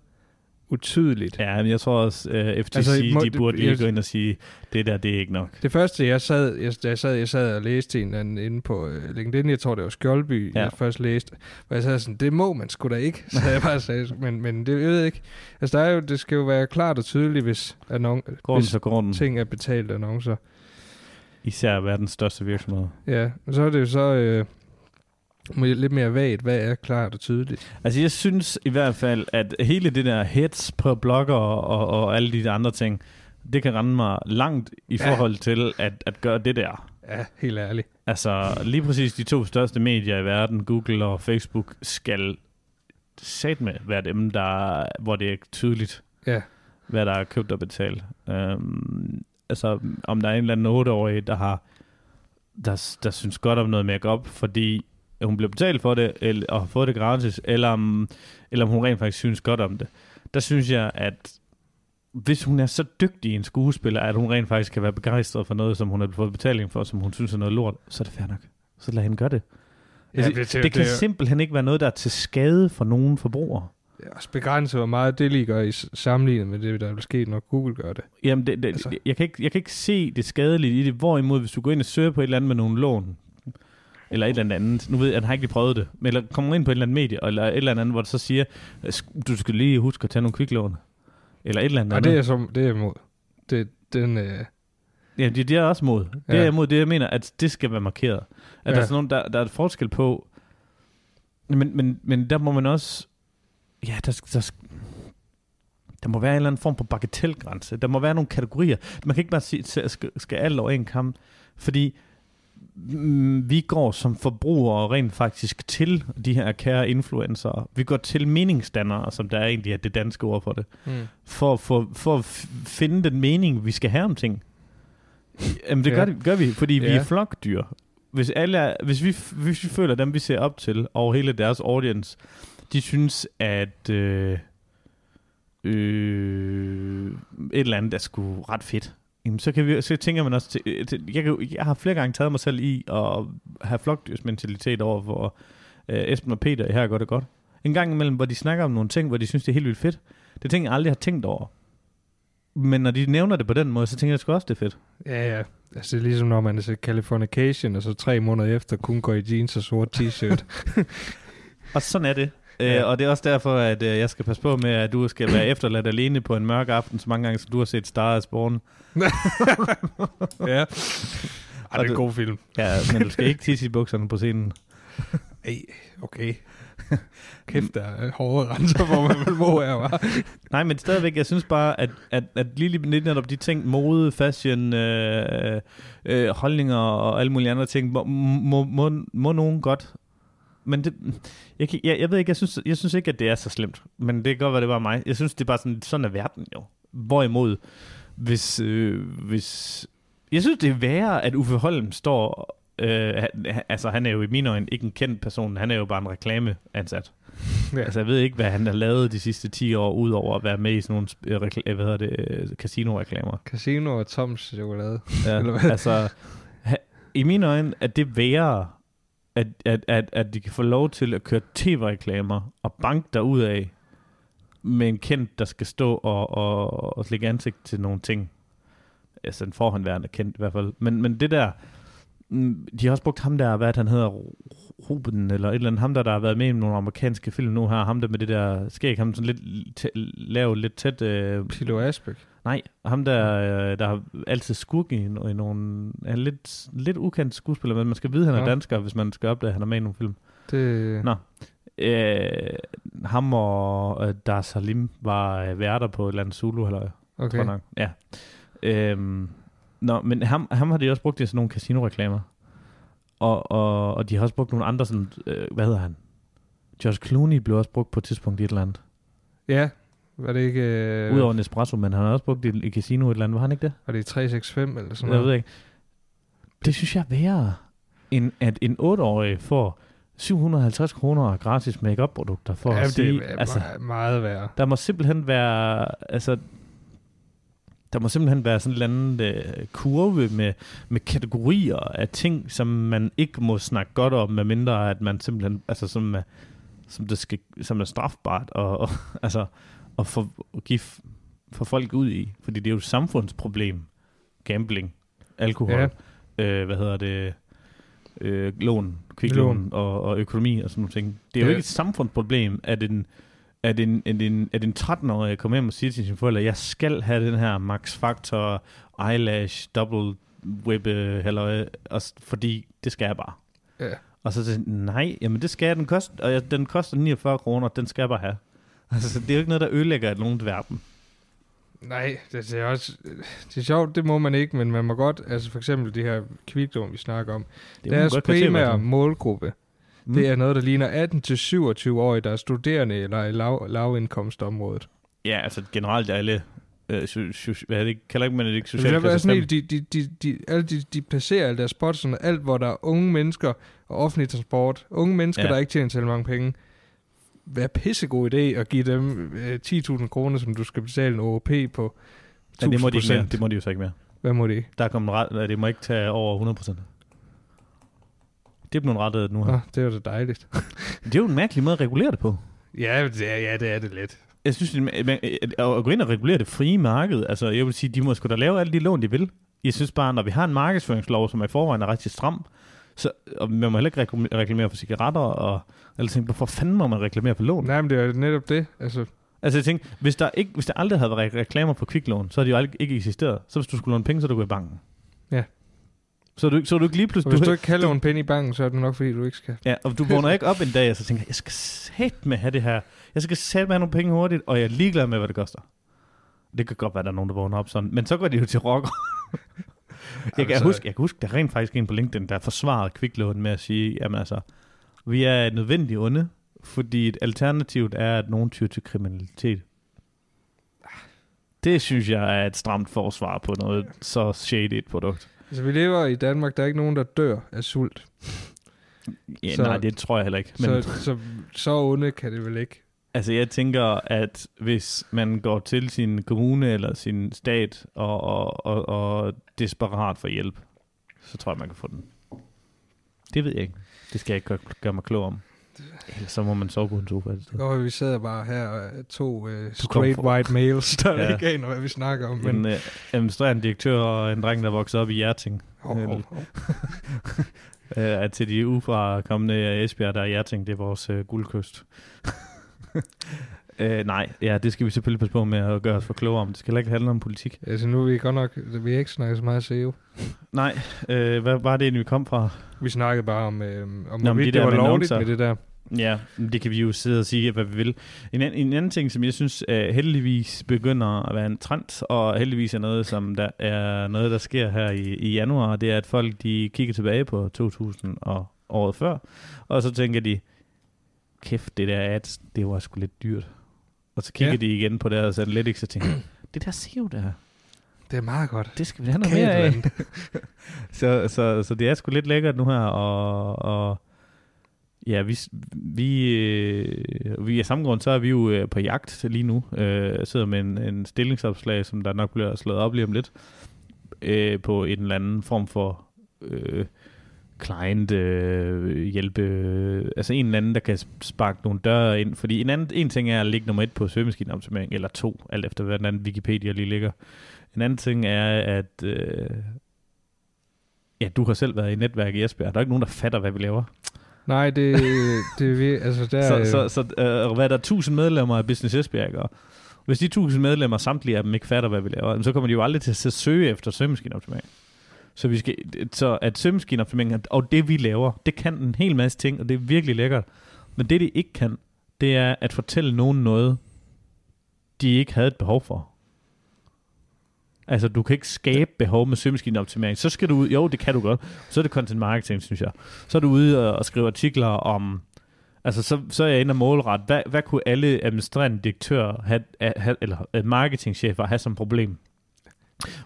[0.71, 1.39] utydeligt.
[1.39, 4.03] Ja, men jeg tror også, uh, FTC, Altså, må- de burde lige gå ind og
[4.03, 4.37] sige,
[4.73, 5.49] det der, det er ikke nok.
[5.61, 8.61] Det første, jeg sad, jeg, jeg sad, jeg sad og læste en eller anden inde
[8.61, 10.61] på øh, LinkedIn, jeg tror, det var Skjoldby, ja.
[10.61, 11.35] Jeg først læste,
[11.67, 14.41] hvor jeg sagde sådan, det må man sgu da ikke, så jeg bare sagde, men,
[14.41, 15.21] men det jeg ved jeg ikke.
[15.61, 18.69] Altså, der er jo, det skal jo være klart og tydeligt, hvis, annon- Går hvis
[18.69, 19.13] så går den.
[19.13, 20.35] ting er betalt annoncer.
[21.43, 22.85] Især verdens største virksomhed.
[23.07, 24.45] Ja, og så er det jo så øh,
[25.57, 27.73] lidt mere vagt, hvad er klart og tydeligt.
[27.83, 32.15] Altså, jeg synes i hvert fald, at hele det der hits på blogger og, og,
[32.15, 33.01] alle de andre ting,
[33.53, 35.11] det kan rende mig langt i Ja.
[35.11, 36.87] forhold til at, at gøre det der.
[37.09, 37.87] Ja, helt ærligt.
[38.07, 42.37] Altså, lige præcis de to største medier i verden, Google og Facebook, skal
[43.21, 46.41] sat med være dem, der, hvor det er tydeligt, Ja,
[46.87, 48.03] hvad der er købt og betalt.
[48.29, 51.63] Øhm, altså, om der er en eller anden 8-årig, der har
[52.65, 54.85] der, der synes godt om noget makeup, fordi
[55.27, 58.09] hun bliver betalt for det, eller, og har fået det gratis, eller om,
[58.51, 59.87] eller om hun rent faktisk synes godt om det.
[60.33, 61.33] Der synes jeg, at
[62.13, 65.53] hvis hun er så dygtig en skuespiller, at hun rent faktisk kan være begejstret for
[65.53, 68.05] noget, som hun har fået betaling for, som hun synes er noget lort, så er
[68.05, 68.39] det fair nok.
[68.79, 69.41] Så lad hende gøre det.
[70.13, 72.11] ja Altså, det, det, det kan det, er simpelthen ikke være noget, der er til
[72.11, 73.67] skade for nogen forbrugere.
[74.15, 77.25] også begrænset, hvor meget det lige gør i s- sammenlignet med det, der vil ske,
[77.25, 78.03] når Google gør det.
[78.23, 78.89] Jamen, det, det, Altså.
[78.89, 78.99] altså.
[79.05, 80.93] jeg, kan ikke, jeg kan ikke se det skadelige i det.
[80.93, 83.17] Hvorimod, hvis du går ind og søger på et eller andet med nogle lån,
[84.11, 84.89] eller et eller andet.
[84.89, 85.87] Nu ved jeg, han har ikke lige prøvet det.
[85.99, 88.09] Men eller kommer ind på et eller andet medie, eller et eller andet, hvor det
[88.09, 88.43] så siger,
[89.27, 90.77] du skal lige huske at tage nogle kviklån.
[91.43, 91.93] Eller et eller andet.
[91.93, 92.93] Og det er, som, det er imod.
[93.49, 94.45] Det, den, øh...
[95.17, 96.05] Ja, det, det er også mod.
[96.05, 96.37] Det ja.
[96.37, 98.19] er imod det, jeg mener, at det skal være markeret.
[98.19, 98.25] At
[98.65, 98.71] ja.
[98.71, 100.27] der er sådan nogen, der, der er et forskel på,
[101.47, 103.07] men, men, men der må man også,
[103.87, 104.51] ja, der, der,
[106.03, 107.77] der må være en eller anden form for bagatelgrænse.
[107.77, 108.77] Der må være nogle kategorier.
[109.05, 111.15] Man kan ikke bare sige, at skal, skal alt over en kamp,
[111.55, 111.97] fordi
[113.43, 117.69] vi går som forbrugere rent faktisk til de her kære influencer.
[117.75, 120.91] Vi går til meningsdannere, som der er egentlig er det danske ord for det, mm.
[121.25, 122.25] for, for, for at
[122.65, 124.43] finde den mening, vi skal have om ting.
[125.69, 125.95] Jamen det ja.
[125.95, 126.91] gør, gør vi, fordi ja.
[126.91, 127.63] vi er flokdyr.
[128.11, 131.31] Hvis, alle er, hvis, vi, hvis vi føler dem, vi ser op til, og hele
[131.31, 132.17] deres audience,
[132.73, 134.39] de synes, at øh,
[135.63, 137.11] øh,
[137.53, 140.49] et eller andet er sgu ret fedt, jamen så, kan vi, så tænker man også,
[140.49, 143.25] til, til, jeg, kan, jeg har flere gange taget mig selv i at
[143.61, 145.35] have flokdyrsmentalitet over for
[145.89, 147.23] øh, Esben og Peter her går det godt.
[147.63, 149.65] En gang imellem, hvor de snakker om nogle ting, hvor de synes, det er helt
[149.65, 149.99] vildt fedt.
[150.33, 151.47] Det er ting, jeg aldrig har tænkt over.
[152.55, 154.59] Men når de nævner det på den måde, så tænker jeg sgu også, det er
[154.59, 154.77] fedt.
[155.05, 155.43] Ja, ja.
[155.75, 159.13] Altså, det er ligesom, når man er Californication, og så tre måneder efter kun går
[159.13, 160.43] i jeans og sort t-shirt.
[161.75, 162.29] og sådan er det.
[162.59, 162.79] Ja.
[162.79, 165.07] Øh, og det er også derfor, at øh, jeg skal passe på med, at du
[165.07, 167.87] skal være efterladt alene på en mørk aften, så mange gange, som du har set
[167.87, 168.61] Star of Spawn.
[170.47, 170.65] ja.
[171.71, 172.39] Ej, det er en god film.
[172.57, 174.53] Ja, men du skal ikke tisse i bukserne på scenen.
[175.43, 175.61] Ej,
[176.01, 176.33] okay.
[177.47, 180.05] Kæft, der er hårde renser, hvor man vil bo her, var.
[180.51, 184.11] Nej, men stadigvæk, jeg synes bare, at, at, at lige lidt netop de ting, mode,
[184.11, 185.61] fashion, øh,
[186.05, 189.93] øh, holdninger og alle mulige andre ting, må, må, må, må nogen godt
[190.65, 190.93] men det,
[191.59, 193.83] jeg, jeg, jeg ved ikke, jeg synes, jeg synes ikke, at det er så slemt.
[193.97, 195.03] Men det kan godt være, det var mig.
[195.05, 196.63] Jeg synes, det er bare sådan, sådan er verden jo.
[196.91, 197.57] Hvorimod,
[198.15, 199.87] hvis, øh, hvis...
[200.31, 202.57] Jeg synes, det er værre, at Uffe Holm står...
[202.79, 203.23] Øh,
[203.69, 205.57] altså, han er jo i mine øjne ikke en kendt person.
[205.57, 207.11] Han er jo bare en reklameansat.
[207.73, 207.79] Ja.
[207.79, 210.57] Altså, jeg ved ikke, hvad han har lavet de sidste 10 år, udover at være
[210.57, 213.37] med i sådan nogle øh, rekl- hvad hedder det, øh, casino-reklamer.
[213.45, 214.99] Casino og Toms chokolade.
[215.25, 215.71] Ja, Eller hvad?
[215.71, 216.09] altså,
[217.13, 218.67] i mine øjne er det værre
[219.35, 223.41] at, at, at, at de kan få lov til at køre tv-reklamer og banke derud
[223.41, 223.71] af
[224.61, 228.31] med en kendt, der skal stå og, og, og lægge ansigt til nogle ting.
[229.23, 230.73] Altså en forhåndværende kendt i hvert fald.
[230.79, 231.51] Men, men det der,
[232.79, 234.09] de har også brugt ham der, hvad han hedder,
[234.89, 237.53] Ruben, eller et eller andet, ham der, der har været med i nogle amerikanske film
[237.53, 241.01] nu her, ham der med det der skæg, ham sådan lidt lavet lidt tæt...
[241.01, 242.15] Øh, Pilo Asbæk.
[242.45, 245.91] Nej, ham der, øh, der har altid skurk i, i nogle...
[246.05, 248.49] Er lidt, lidt ukendt skuespiller, men man skal vide, at han er ja.
[248.49, 250.15] dansker, hvis man skal opdage, at han er med i nogle film.
[250.51, 251.05] Det...
[251.05, 251.15] Nå.
[251.77, 252.57] Øh,
[253.05, 257.37] ham og øh, Dar Salim var øh, værter på et eller andet Zulu, eller okay.
[257.37, 257.61] tror nok.
[257.77, 257.89] Ja.
[258.63, 259.27] Øh,
[259.81, 262.19] nå, men ham, ham har de også brugt i sådan nogle casino-reklamer.
[263.19, 265.11] Og, og, og de har også brugt nogle andre sådan...
[265.27, 265.95] Øh, hvad hedder han?
[266.81, 268.81] George Clooney blev også brugt på et tidspunkt i et eller andet.
[269.47, 269.69] Ja,
[270.17, 270.61] var det ikke...
[270.61, 271.15] Øh...
[271.15, 273.51] Udover Nespresso, men han har også brugt det i casino et eller andet, var han
[273.51, 273.73] ikke det?
[273.85, 275.19] Var det 365 eller sådan noget?
[275.19, 275.47] Jeg ved ikke.
[276.65, 277.53] Det synes jeg er værre,
[278.11, 279.79] end at en 8-årig får
[280.17, 283.13] 750 kroner gratis make-up-produkter for ja, at sige...
[283.13, 284.47] det er altså, meget værre.
[284.57, 285.87] Der må simpelthen være...
[286.13, 286.37] Altså,
[287.93, 290.53] der må simpelthen være sådan en eller anden øh, kurve med,
[290.89, 295.63] med kategorier af ting, som man ikke må snakke godt om, medmindre at man simpelthen,
[295.67, 296.15] altså som,
[296.87, 298.89] som, det skal, som er strafbart, og, og
[299.23, 299.45] altså,
[299.99, 300.27] at, for,
[300.57, 300.79] at give
[301.51, 302.33] for folk ud i.
[302.43, 303.81] Fordi det er jo et samfundsproblem.
[304.43, 304.93] Gambling,
[305.37, 305.89] alkohol,
[306.37, 306.43] ja.
[306.43, 307.33] øh, hvad hedder det,
[308.21, 311.19] øh, lån, kviklån og, og økonomi og sådan nogle ting.
[311.33, 311.45] Det er ja.
[311.45, 313.05] jo ikke et samfundsproblem, at en,
[313.63, 316.57] at en, at en, at en 13-årig kommer hjem og siger til sine forældre, jeg
[316.57, 318.63] skal have den her Max Factor
[319.09, 320.15] eyelash double
[320.65, 321.65] whip, eller,
[322.19, 323.33] fordi det skal jeg bare.
[323.79, 323.93] Ja.
[324.23, 327.37] Og så siger nej, jamen det skal jeg, den koster, og jeg, den koster 49
[327.37, 328.35] kroner, den skal jeg bare have.
[328.91, 330.81] Altså, det er jo ikke noget, der ødelægger nogen verden.
[331.81, 332.97] Nej, det er også...
[333.49, 335.21] Det er sjovt, det må man ikke, men man må godt...
[335.27, 337.45] Altså for eksempel de her kviklån, vi snakker om.
[337.83, 339.53] Det Deres primære målgruppe,
[340.05, 340.13] mm.
[340.13, 344.89] det er noget, der ligner 18-27-årige, der er studerende eller i lav, lavindkomstområdet.
[345.25, 346.43] Ja, altså generelt alle...
[346.89, 347.07] Øh,
[347.67, 350.37] hvad er det, kalder ikke man det ikke socialt klasse sådan de, de, de, de,
[350.47, 353.53] alle de, de placerer alle deres spots, sådan alt, hvor der er unge mennesker
[353.87, 354.85] og offentlig transport.
[354.89, 355.49] Unge mennesker, ja.
[355.49, 356.53] der ikke tjener til mange penge
[357.45, 361.49] være pissegod idé at give dem øh, 10.000 kroner, som du skal betale en OOP
[361.73, 361.95] på
[362.63, 362.65] 1000%.
[362.65, 363.25] Ja, det må, de ikke mere.
[363.31, 363.91] det må de jo så ikke mere.
[364.21, 366.75] Hvad må de Der er kommet ret, det må ikke tage over 100%.
[368.71, 369.53] Det er blevet rettet nu her.
[369.53, 370.47] Ah, det er jo dejligt.
[371.03, 372.37] det er jo en mærkelig måde at regulere det på.
[372.77, 374.17] Ja, det er, ja, det er det lidt.
[374.45, 374.75] Jeg synes,
[375.57, 378.27] at gå ind og regulere det frie marked, altså jeg vil sige, de må sgu
[378.27, 379.29] da lave alle de lån, de vil.
[379.63, 382.45] Jeg synes bare, når vi har en markedsføringslov, som er i forvejen er rigtig stram,
[382.95, 385.59] Så, og man må heller ikke reklam- reklamere for cigaretter, og
[385.97, 387.65] eller tænke, hvorfor fanden må man reklamere for lån?
[387.65, 388.65] Nej, men det er netop det.
[388.79, 389.05] Altså,
[389.43, 392.29] Altså jeg tænker, hvis der, ikke, hvis der aldrig havde været re- reklamer for kviklån,
[392.31, 393.39] så havde de jo aldrig, ikke eksisteret.
[393.47, 394.79] Så hvis du skulle låne penge, så du gå i banken.
[395.31, 395.43] Ja.
[396.37, 397.37] Så er du, ikke- så er du ikke lige og pludselig...
[397.37, 399.37] hvis du ikke kan låne penge i banken, så er det nok, fordi du ikke
[399.37, 399.57] skal.
[399.65, 402.37] Ja, og du vågner ikke op en dag, og så tænker, jeg skal sæt med
[402.37, 402.81] have det her.
[403.15, 405.35] Jeg skal sæt med have nogle penge hurtigt, og jeg er ligeglad med, hvad det
[405.35, 405.59] koster.
[406.57, 407.89] Det kan godt være, der er nogen, der vågner op sådan.
[407.93, 408.89] Men så går de jo til rocker.
[410.37, 412.39] jeg, kan Altså- huske, jeg kan huske, der er rent faktisk en på LinkedIn, der
[412.39, 414.39] forsvarede kviklån med at sige, jamen altså,
[415.05, 416.29] vi er et nødvendigt onde,
[416.63, 419.61] fordi et alternativt er, at nogen tyr til kriminalitet.
[421.63, 425.29] Det synes jeg er et stramt forsvar på noget så shady et produkt.
[425.51, 428.05] Altså, vi lever i Danmark, der er ikke nogen, der dør af sult.
[429.43, 430.53] Ja, Så- nej, det tror jeg heller ikke.
[430.59, 431.17] Men, Så, så,
[431.55, 432.81] så onde kan det vel ikke.
[433.13, 438.65] Altså jeg tænker, at hvis man går til sin kommune eller sin stat og, og,
[438.65, 440.55] og, og desperat for hjælp,
[441.21, 442.05] så tror jeg, man kan få den.
[443.33, 443.73] Det ved jeg ikke.
[444.13, 445.39] Det skal jeg ikke gøre, gøre mig klog om.
[446.15, 447.29] Ellers så må man sove på en sofa.
[447.29, 447.59] et sted.
[447.59, 451.33] Og vi sidder bare her er to uh, straight white males, der Ja.
[451.33, 452.37] ikke aner, hvad vi snakker om.
[452.37, 452.73] Men, En øh,
[453.13, 455.61] administrerende direktør og en dreng, der voksede op i Hjerting.
[455.83, 456.21] oh, oh, oh.
[457.97, 461.25] Øh, er til de ufra kommende af Esbjerg, der er Hjerting, det er vores øh,
[461.25, 461.83] guldkyst.
[463.81, 466.41] øh, nej, ja, det skal vi selvfølgelig passe på med at gøre os for klogere
[466.41, 466.47] om.
[466.47, 467.59] Det skal heller ikke handle om politik.
[467.67, 468.51] Altså, nu er vi godt nok...
[468.83, 469.93] Vi har ikke snakket så meget SEO.
[470.51, 470.77] Nej,
[471.09, 472.49] øh, hvad var det egentlig, vi kom fra?
[472.81, 475.39] Vi snakkede bare om, øh, om Nå, hvorvidt det det, var med lovligt med det
[475.39, 475.55] der.
[475.97, 477.95] Ja, det kan vi jo sidde og sige, hvad vi vil.
[478.33, 482.03] En, an, en anden ting, som jeg synes uh, heldigvis begynder at være en trend,
[482.09, 485.91] og heldigvis er noget, som der er noget, der sker her i, i januar, det
[485.91, 489.17] er, at folk de kigger tilbage på 2000 og året før,
[489.67, 490.39] og så tænker de,
[491.41, 493.49] kæft, det der ads, det var sgu lidt dyrt.
[494.15, 494.57] Og så kigger Ja.
[494.57, 496.09] de igen på deres analytics og tænker,
[496.53, 497.23] det der SEO der,
[498.11, 498.71] Det er meget godt.
[498.77, 499.73] det skal vi have noget mere af.
[500.99, 503.55] så, så, så det er sgu lidt lækkert nu her, og,
[503.89, 504.01] og
[505.07, 505.37] ja, vi,
[505.73, 509.63] vi, øh, vi af samme grund, så er vi jo øh, på jagt lige nu.
[509.77, 513.11] Øh, jeg sidder med en, en stillingsopslag, som der nok bliver slået op lige om
[513.11, 513.31] lidt,
[514.21, 516.05] øh, på en eller anden form for
[516.41, 516.85] øh,
[517.63, 522.61] client øh, hjælpe, øh, altså en eller anden, der kan sparke nogle døre ind, fordi
[522.61, 525.83] en, anden, en ting er at ligge nummer et på søgemaskineoptimering, eller to, alt efter
[525.83, 527.11] hvad den anden Wikipedia lige ligger.
[527.75, 529.49] En anden ting er, at øh,
[531.21, 532.73] ja, du har selv været i netværk i Esbjerg.
[532.73, 533.83] Der er ikke nogen, der fatter, hvad vi laver.
[534.45, 534.95] Nej, det,
[535.59, 538.67] det er vi, altså der, Så, så, så øh, hvad er der 1000 medlemmer af
[538.67, 539.51] Business Esbjerg, og
[540.05, 542.71] hvis de 1000 medlemmer, samtlige af dem ikke fatter, hvad vi laver, så kommer de
[542.71, 544.69] jo aldrig til at søge efter søgemaskineoptimering.
[545.35, 545.75] Så, vi skal,
[546.13, 549.75] så at søgemaskineoptimering og det vi laver, det kan en hel masse ting, og det
[549.75, 550.43] er virkelig lækkert.
[550.95, 551.77] Men det de ikke kan,
[552.21, 553.77] det er at fortælle nogen noget,
[555.01, 556.11] de ikke havde et behov for.
[557.87, 560.17] Altså, du kan ikke skabe behov med søgemaskineoptimering.
[560.17, 561.41] Så skal du ud, jo, det kan du godt.
[561.69, 562.91] Så er det content marketing, synes jeg.
[563.27, 565.21] Så er du ude og, skrive artikler om,
[565.83, 569.63] altså så, så er jeg inde og målret, hvad, hvad kunne alle administrerende direktører have,
[569.97, 572.17] have, eller øh, marketingchefer have som problem?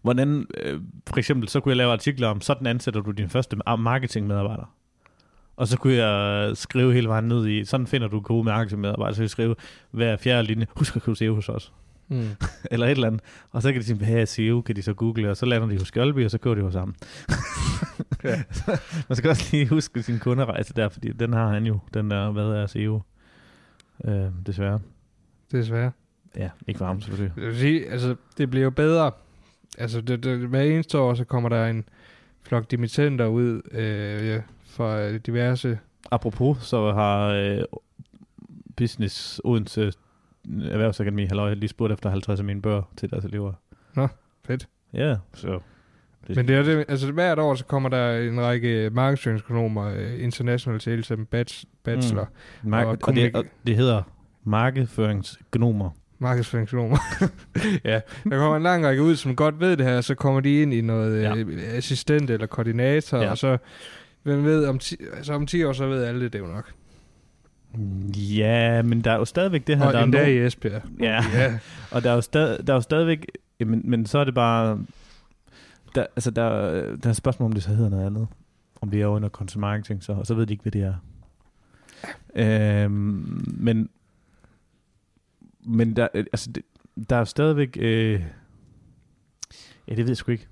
[0.02, 3.58] Hvordan, øh, for eksempel, så kunne jeg lave artikler om, sådan ansætter du din første
[3.78, 4.76] marketingmedarbejder.
[5.56, 9.20] Og så kunne jeg skrive hele vejen ned i, sådan finder du gode marketingmedarbejdere, så
[9.20, 9.56] kan jeg skrive
[9.92, 11.74] hver fjerde linje, husk at købe SEO hos os
[12.08, 12.30] mm.
[12.72, 13.22] eller et eller andet.
[13.52, 15.68] Og så kan de sige, hvad er SEO, kan de så google, og så lander
[15.68, 16.96] de hos Skjoldby, og så kører de hos ham.
[18.24, 18.44] Ja.
[19.10, 22.32] Man skal også lige huske sin kunderejse der, fordi den har han jo, den der,
[22.32, 23.02] hvad er SEO,
[24.06, 24.80] øh, desværre.
[25.52, 25.92] desværre.
[26.38, 27.34] Ja, ikke for ham selvfølgelig.
[27.38, 29.12] Jeg vil sige, altså, det bliver jo bedre.
[29.78, 31.90] Altså, det, det, hver eneste år, så kommer der en
[32.44, 35.80] flok dimittenter ud øh, fra diverse...
[36.12, 37.60] Apropos, så har øh,
[38.78, 39.92] Business Odense
[40.62, 43.54] Erhvervsakademi, halløj, lige spurgt efter 50 af mine bøger til deres elever.
[44.46, 44.68] Fedt.
[44.94, 45.60] Ja, så...
[46.28, 50.24] Det, Men det er det, altså hvert år, så kommer der en række markedsføringsøkonomer, øh,
[50.24, 52.28] international sales and bach- bachelor,
[52.64, 52.70] mm.
[52.70, 54.04] mark- og og, det, og det hedder
[54.44, 55.90] markedsføringsgnomer.
[56.20, 56.98] Markedsføringsøkonomer.
[57.86, 60.62] ja, der kommer en lang række ud, som godt ved det her, så kommer de
[60.62, 61.36] ind i noget Ja.
[61.36, 63.30] øh, assistent eller koordinator, Ja.
[63.30, 63.58] og så,
[64.24, 66.52] hvem ved, om 10, altså om 10 år, så ved alle det, det er jo
[66.54, 66.72] nok.
[68.18, 70.82] Ja, men der er jo stadigvæk det her, Og der er endda nogen- i Esbjerg.
[71.00, 71.24] Ja.
[71.34, 71.60] ja.
[71.92, 73.26] Og der er jo, stad, der er jo stadigvæk,
[73.60, 74.80] men, men så er det bare,
[75.96, 76.50] der, altså der,
[76.96, 78.28] der er et spørgsmål, om det så hedder noget andet.
[78.82, 80.94] Om det er under content marketing, så, og så ved de ikke, hvad det er.
[82.36, 83.90] Øhm, men,
[85.66, 86.64] men der, altså det,
[87.10, 88.24] der er stadigvæk, øh,
[89.88, 90.48] ja, det ved jeg sgu ikke.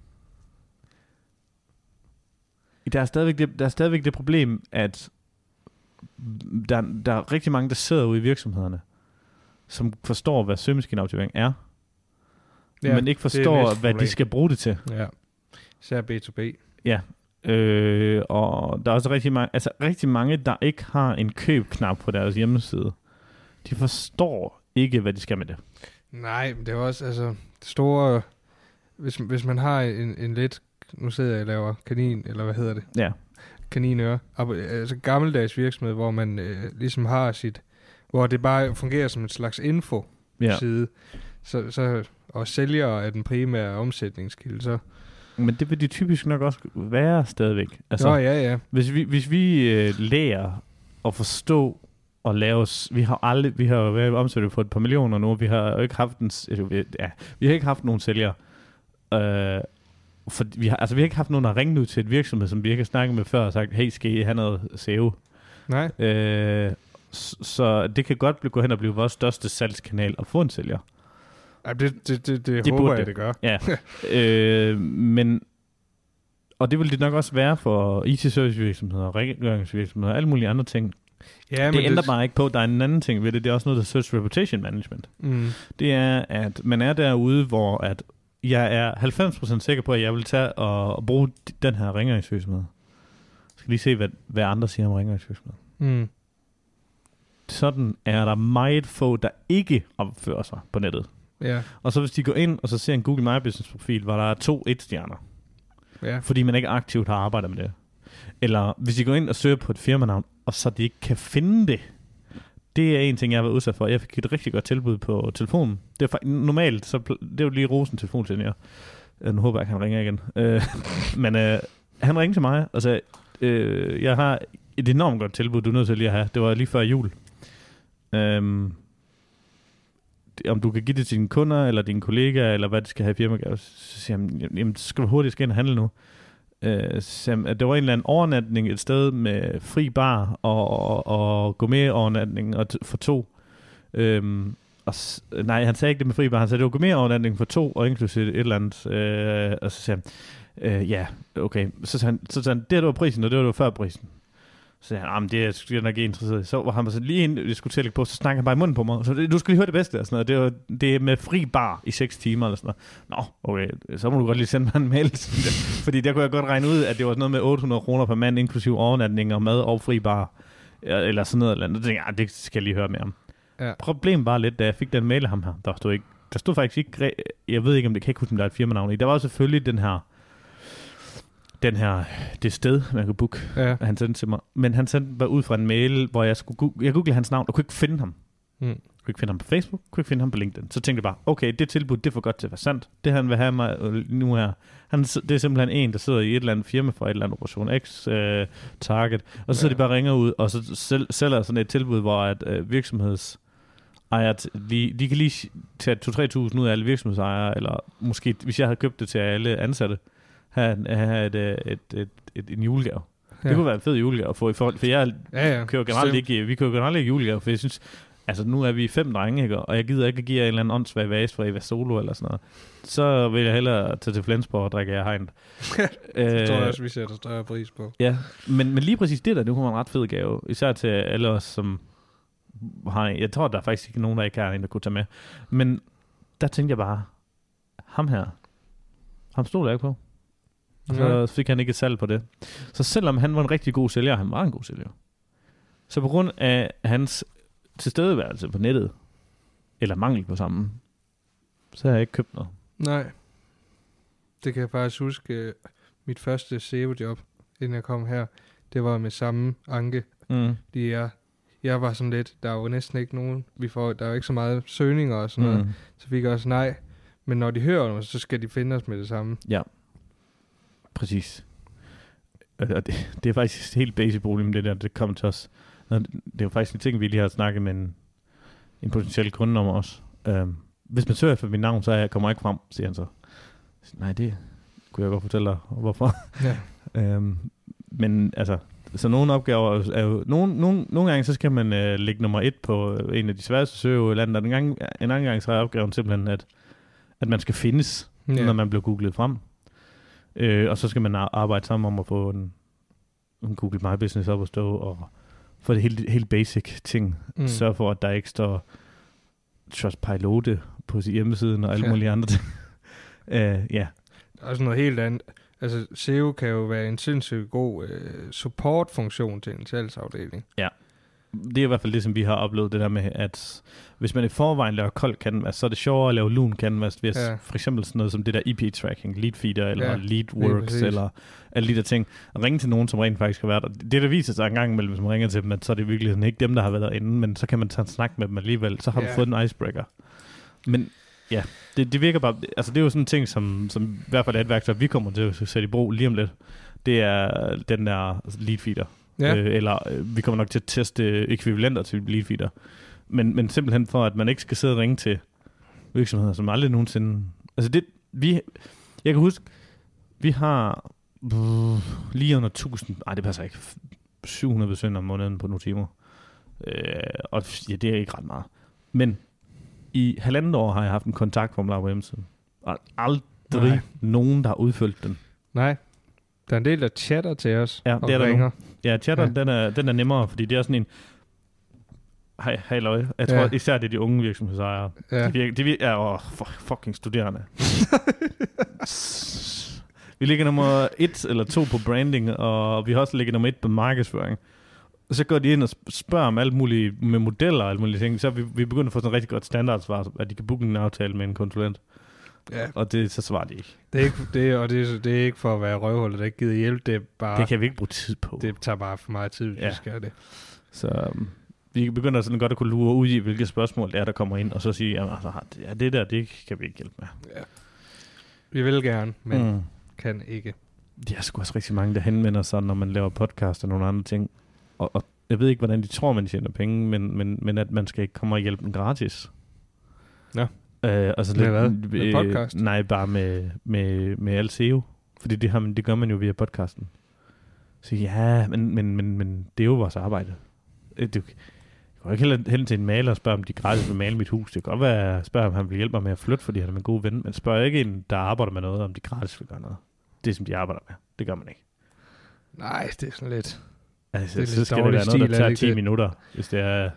[2.94, 5.10] Der er stadigvæk det, der er stadigvæk det problem, at
[6.70, 8.82] der, der er rigtig mange, der sidder ude i virksomhederne,
[9.68, 11.54] som forstår, hvad søgemaskineoptimering er,
[12.84, 14.78] Ja, men ikke forstår, hvad de skal bruge det til.
[14.90, 15.08] Ja.
[15.82, 16.58] Især B2B.
[16.86, 17.00] Ja,
[17.46, 21.98] Øh, og der er også rigtig mange, altså rigtig mange, der ikke har en køb-knap
[21.98, 22.92] på deres hjemmeside.
[23.70, 25.56] De forstår ikke, hvad de skal med det.
[26.12, 28.22] Nej, men det er også, altså, store...
[28.98, 30.62] Hvis, hvis man har en, en lidt...
[30.94, 32.84] Nu sidder jeg og laver kanin, eller hvad hedder det?
[32.98, 33.12] Ja.
[33.72, 34.20] Kaninøre.
[34.38, 37.62] Altså gammeldags virksomhed, hvor man øh, ligesom har sit...
[38.10, 40.06] Hvor det bare fungerer som en slags info
[40.42, 40.58] Ja.
[40.60, 40.88] side.
[41.44, 44.78] Så, så, og sælgere er den primære omsætningskilde, så...
[45.38, 47.68] Men det vil de typisk nok også være stadigvæk.
[47.90, 48.58] Altså, Nå, ja, ja.
[48.70, 50.64] hvis vi, hvis vi øh, lærer
[51.06, 51.80] at forstå
[52.24, 52.68] og lave...
[52.92, 53.58] Vi har aldrig...
[53.58, 55.36] Vi har jo været omsat for et par millioner nu.
[55.36, 56.26] Vi har jo ikke haft en...
[56.26, 57.10] altså, vi- Ja,
[57.40, 58.34] vi har ikke haft nogen sælgere.
[59.14, 59.62] Øh,
[60.30, 62.10] for vi har, altså, vi har ikke haft nogen, der har ringet ud til et
[62.10, 64.62] virksomhed, som vi ikke har snakket med før og sagt, hey, skal I have noget
[64.76, 65.12] SEO?
[65.68, 66.72] Nej, Øh,
[67.42, 70.50] så det kan godt blive, gå hen og blive vores største salgskanal at få en
[70.50, 70.78] sælger.
[71.66, 73.08] Ej, det, det, det, det, Det det håber jeg, det.
[73.08, 73.34] det gør.
[73.44, 73.58] Ja.
[74.20, 75.42] øh, men,
[76.60, 80.94] og det vil det nok også være for IT-servicevirksomheder, rengøringsvirksomheder og alle mulige andre ting.
[81.52, 83.44] Ja, det ændrer bare ikke på, at der er en anden ting ved det.
[83.44, 85.10] Det er også noget, der Search Reputation Management.
[85.20, 85.48] Mm.
[85.80, 88.04] Det er, at man er derude, hvor at
[88.44, 91.30] jeg er 90% sikker på, at jeg vil tage og, og bruge
[91.62, 92.60] den her rengøringsvirksomhed.
[92.60, 95.54] Jeg skal lige se, hvad, hvad andre siger om rengøringsvirksomhed.
[95.78, 96.10] Mm.
[97.50, 101.10] Sådan er der meget få, der ikke opfører sig på nettet.
[101.42, 104.04] Ja, Og så hvis de går ind og så ser en Google My Business profil,
[104.04, 105.24] hvor der er to et-stjerner,
[106.04, 106.20] ja.
[106.20, 107.72] fordi man ikke aktivt har arbejdet med det.
[108.42, 111.18] Eller hvis de går ind og søger på et firmanavn, og så de ikke kan
[111.18, 111.80] finde det.
[112.76, 113.88] Det er en ting, jeg har været udsat for.
[113.88, 115.80] Jeg fik et rigtig godt tilbud på telefonen.
[116.00, 118.54] Det er normalt, så det er jo lige rosen telefonsælger.
[119.22, 120.20] Øh, Nu håber jeg ikke, han ringer igen.
[120.36, 120.62] Øh,
[121.24, 121.60] men øh,
[122.02, 123.02] han ringte til mig og sagde,
[123.42, 124.40] øh, jeg har
[124.78, 126.30] et enormt godt tilbud, du er nødt til lige at have.
[126.34, 127.12] Det var lige før jul.
[128.14, 128.74] Øhm,
[130.50, 133.04] om du kan give det til dine kunder, eller dine kollegaer, eller hvad de skal
[133.04, 133.58] have i firmagave.
[133.58, 135.90] Så siger han, "Jamen, jamen, skal du hurtigt skal ind og handle nu.
[136.64, 140.68] Øh, så at det var en eller anden overnatning et sted med fri bar og,
[140.68, 143.28] og, og gourmet-overnatning og t- for to.
[143.94, 146.40] Øhm, og s- nej, han sagde ikke det med fri bar.
[146.40, 148.88] Han sagde, det var gourmet-overnatning for to, og inklusive et eller andet.
[148.88, 150.04] Øh, og så siger han,
[150.82, 151.68] øh, ja, okay.
[151.84, 153.70] Så sagde han, så sagde han, det var prisen, og det var, det var før
[153.70, 154.02] prisen.
[154.84, 156.44] Så sagde han, "Ah, det er jeg nok ikke interesseret i.
[156.44, 158.56] Så var han så lige inden jeg skulle til at på, så snakkede han bare
[158.56, 159.06] i munden på mig.
[159.06, 160.28] Så du skal lige høre det bedste og sådan noget.
[160.28, 162.74] Det, var, det er med fri bar i 6 timer eller sådan
[163.10, 163.28] noget.
[163.44, 165.12] Nå, okay, så må du godt lige sende mig en mail.
[165.86, 168.06] Fordi der kunne jeg godt regne ud, at det var sådan noget med 800 kroner
[168.06, 170.32] per mand, inklusive overnatning og mad og fri bar.
[170.82, 171.52] Eller sådan noget.
[171.52, 171.84] Eller andet.
[171.84, 173.14] Så tænkte jeg, "Ah, det skal jeg lige høre mere om.
[173.60, 173.74] Ja.
[173.80, 176.40] Problemet var lidt, da jeg fik den mail af ham her, der stod ikke, der
[176.40, 177.12] stod faktisk ikke,
[177.48, 178.96] jeg ved ikke, om det kan ikke huske, om der er et firmanavn i.
[178.96, 180.06] Der var selvfølgelig den her,
[181.64, 182.04] den her,
[182.42, 183.76] det sted, man kunne booke, Ja.
[183.82, 184.40] han sendte til mig.
[184.56, 187.32] Men han sendte mig ud fra en mail, hvor jeg skulle google, jeg googlede hans
[187.32, 188.14] navn, og kunne ikke finde ham.
[188.60, 188.68] Mm.
[188.68, 190.72] Kunne ikke finde ham på Facebook, kunne ikke finde ham på LinkedIn.
[190.72, 192.90] Så tænkte jeg bare, okay, det tilbud, det er for godt til at være sandt.
[193.04, 194.52] Det han vil have mig øh, nu her.
[194.88, 197.26] Han, det er simpelthen en, der sidder i et eller andet firma for et eller
[197.26, 198.48] andet Operation X øh,
[198.80, 199.22] target.
[199.48, 199.74] Og så sidder Ja.
[199.76, 203.40] de bare ringer ud, og så sælger sådan et tilbud, hvor at øh, virksomheds
[204.12, 205.50] ejer, t- de, de kan lige
[205.80, 209.58] tage 2-3.000 ud af alle virksomhedsejere, eller måske, hvis jeg havde købt det til alle
[209.58, 209.98] ansatte,
[210.54, 213.02] have, have et, øh, et, et, et, en julegave.
[213.44, 213.50] Ja.
[213.50, 215.66] Det kunne være en fed julegave at få i forhold, for jeg Ja, ja.
[215.66, 216.30] kører generelt Bestemt.
[216.30, 217.80] ikke, vi kører generelt ikke julegave, for jeg synes,
[218.28, 219.60] altså nu er vi fem drenge, ikke?
[219.60, 222.00] og jeg gider ikke at give jer en eller anden åndssvag vase fra Eva Solo
[222.00, 222.42] eller sådan noget.
[222.84, 225.22] Så vil jeg hellere tage til Flensborg og drikke af hegn.
[226.16, 227.94] Det tror jeg også, vi sætter større pris på.
[228.00, 230.40] Ja, men, men lige præcis det der, det kunne være en ret fed gave.
[230.50, 231.80] Især til alle os, som
[232.88, 234.82] har en, Jeg tror, der er faktisk ikke nogen, der ikke har en, der kunne
[234.82, 235.06] tage med.
[235.50, 235.82] Men
[236.42, 237.04] der tænkte jeg bare,
[237.86, 238.26] ham her,
[239.36, 239.96] ham stod jeg ikke på.
[240.90, 241.26] Og så Ja.
[241.26, 242.22] fik han ikke et salg på det.
[242.74, 244.90] Så selvom han var en rigtig god sælger, han var en god sælger.
[245.88, 247.26] Så på grund af hans
[247.80, 248.92] tilstedeværelse på nettet,
[249.82, 250.72] eller mangel på samme,
[251.74, 252.50] så har jeg ikke købt noget.
[252.78, 253.12] Nej.
[254.44, 255.34] Det kan jeg faktisk huske.
[255.34, 255.54] øh,
[256.06, 257.20] Mit første SEO-job,
[257.62, 258.26] inden jeg kom her,
[258.74, 260.04] det var med samme anke.
[260.30, 260.56] Mm.
[260.66, 261.10] Fordi jeg,
[261.64, 264.16] jeg var sådan lidt, der er jo næsten ikke nogen, vi får, der er jo
[264.16, 265.52] ikke så meget søgninger og sådan mm.
[265.56, 265.68] noget.
[265.68, 265.74] Mm.
[265.98, 266.76] Så fik jeg også nej.
[267.26, 269.38] Men når de hører noget, så skal de finde os med det samme.
[270.94, 271.46] Præcis.
[272.60, 275.50] Og det, det er faktisk et helt basic problem, det der, det kommer til os.
[275.90, 276.06] Det
[276.40, 277.96] er jo faktisk en ting, vi lige har snakket med en,
[278.82, 280.02] en potentiel kunde om også.
[280.28, 282.88] Øhm, hvis man søger efter mit navn, så er jeg, kommer jeg ikke frem, siger
[282.88, 283.06] han så.
[283.82, 284.38] Siger, Nej, det
[284.92, 286.16] kunne jeg godt fortælle dig, hvorfor.
[286.44, 286.58] Ja.
[287.02, 287.38] øhm,
[287.92, 288.58] men altså,
[288.96, 290.24] så nogle opgaver er jo...
[290.28, 293.36] Nogle, nogle, nogle gange, så skal man øh, lægge nummer et på øh, en af
[293.36, 294.38] de sværeste søge eller andet.
[294.38, 294.70] Og en, gang,
[295.02, 296.46] en anden gang, så er opgaven simpelthen, at,
[297.22, 298.10] at man skal findes.
[298.28, 298.46] Ja.
[298.46, 299.38] når man bliver googlet frem.
[300.36, 302.54] Øh, og så skal man ar- arbejde sammen om at få en,
[303.44, 305.08] en Google My Business op at stå, og
[305.60, 307.16] få det helt, helt basic ting.
[307.38, 307.48] Mm.
[307.48, 308.70] Sørg for, at der ikke står
[309.72, 311.90] Trustpilote på sin hjemmesiden og alle Ja.
[311.92, 312.42] mulige andre ting.
[313.28, 313.88] øh, ja,
[314.40, 315.22] Der er også noget helt andet.
[315.62, 320.46] altså SEO kan jo være en sindssygt god øh, supportfunktion til en salgsafdeling.
[321.34, 323.62] Det er i hvert fald det, som vi har oplevet, det der med, at
[323.98, 327.04] hvis man i forvejen laver kold canvas, så er det sjovere at lave lun canvas,
[327.04, 327.30] ved Ja.
[327.30, 327.36] ja.
[327.42, 331.10] for eksempel sådan noget som det der EP-tracking, lead feeder, eller Ja, lead works, eller
[331.52, 332.08] alle de der ting.
[332.36, 333.70] At ringe til nogen, som rent faktisk har været der.
[333.70, 335.76] Det, der viser sig en gang imellem, hvis man ringer til dem, at så er
[335.76, 337.88] det virkelig sådan, ikke dem, der har været derinde, men så kan man tage en
[337.88, 339.08] snak med dem alligevel, så har Ja.
[339.08, 339.84] du fået en icebreaker.
[340.68, 340.90] Men
[341.32, 341.44] ja,
[341.78, 344.26] det, det virker bare, altså det er jo sådan en ting, som, som i hvert
[344.26, 346.30] fald er et værktøj, vi kommer til at sætte i brug lige om lidt.
[346.86, 348.86] Det er den der lead feeder.
[349.20, 352.50] Ja, Øh, eller øh, vi kommer nok til at teste ekvivalenter til lead feeder.
[353.08, 355.20] Men, men simpelthen for, at man ikke skal sidde og ringe til
[355.94, 357.24] virksomheder, som aldrig nogensinde...
[357.58, 358.42] Altså det, vi...
[359.06, 359.46] Jeg kan huske,
[360.20, 360.92] vi har
[362.14, 362.98] lige under 1000...
[363.06, 363.58] Nej, det passer ikke.
[364.24, 365.86] 700 besøgende om måneden på nogle timer.
[366.68, 366.74] Øh,
[367.32, 368.44] og ja, det er ikke ret meget.
[368.92, 369.18] Men
[369.94, 372.26] i halvandet år har jeg haft en kontaktformular på hjemmesiden.
[372.62, 373.80] Og aldrig Nej.
[374.02, 375.18] Nogen, der har udfyldt den.
[375.54, 375.76] nej.
[376.50, 378.50] Der er en del, der chatter til os Ja, og det er der ringer.
[378.84, 379.30] Ja, chatter, Ja.
[379.30, 380.86] Den, er, den er nemmere, fordi det er sådan en...
[382.44, 383.06] Hej, hej løg.
[383.18, 383.50] Jeg tror Ja.
[383.52, 384.92] især, det er de unge virksomhedsejere.
[385.12, 385.18] Ja.
[385.18, 385.28] Ja.
[385.28, 387.44] De, virker, de virker, ja, åh, fuck, fucking studerende.
[390.20, 393.56] vi ligger nummer et eller to på branding, og vi har også ligget nummer et
[393.58, 394.38] på markedsføring.
[395.10, 397.80] Og så går de ind og sp- spørger om alt muligt med modeller og alt
[397.80, 398.20] muligt ting.
[398.20, 400.46] Så er vi, vi begynder at få sådan et rigtig godt standardsvar, at de kan
[400.48, 401.82] booke en aftale med en konsulent.
[402.52, 402.68] Ja.
[402.76, 403.76] Og det, så svarer de ikke.
[403.94, 406.26] Det er ikke, det, og det, er, det er ikke for at være røvhullet, der
[406.26, 406.86] ikke gider hjælp.
[406.86, 407.40] Det er bare...
[407.40, 408.40] Det kan vi ikke bruge tid på.
[408.42, 409.64] det tager bare for meget tid, hvis ja.
[409.64, 409.70] Ja.
[409.70, 410.12] vi skal det.
[410.72, 411.30] Så um,
[411.74, 414.38] vi begynder sådan godt at kunne lure ud i, hvilke spørgsmål det er, der kommer
[414.38, 415.32] ind, og så sige, jamen, altså,
[415.62, 417.08] ja, det der, det kan vi ikke hjælpe med.
[418.52, 419.62] Vi vil gerne, men mm.
[419.98, 420.54] kan ikke.
[421.10, 423.86] Der er sgu også rigtig mange, der henvender sig, når man laver podcast og nogle
[423.86, 424.30] andre ting.
[424.78, 427.72] Og, og jeg ved ikke, hvordan de tror, man tjener penge, men, men, men at
[427.72, 429.32] man skal ikke komme og hjælpe dem gratis.
[430.34, 430.46] Nå.
[430.86, 431.70] Øh, altså Med hvad?
[431.70, 432.56] Med podcast?
[432.56, 434.82] Nej, bare med, med, med alt SEO.
[435.22, 436.90] Fordi det, har man, det gør man jo via podcasten.
[437.82, 440.34] Så ja, men, men, men, men det er jo vores arbejde.
[440.98, 441.24] Øh, Du, jeg
[442.04, 444.30] kan ikke heller hen til en maler og spørge, om de gratis vil male mit
[444.30, 444.52] hus.
[444.52, 446.44] Det kan godt være, at jeg spørger, om han vil hjælpe mig med at flytte,
[446.44, 447.22] fordi han er min gode ven.
[447.24, 449.76] Men spørger ikke en, der arbejder med noget, om de gratis vil gøre noget.
[450.26, 450.96] Det, som de arbejder med.
[451.20, 451.64] Det gør man ikke.
[452.54, 453.62] Nej, det er sådan lidt...
[454.14, 455.70] Altså, Det er så lidt skal det være noget, der er tager det 10 ikke
[455.70, 455.76] det?
[455.84, 456.90] minutter, hvis det er...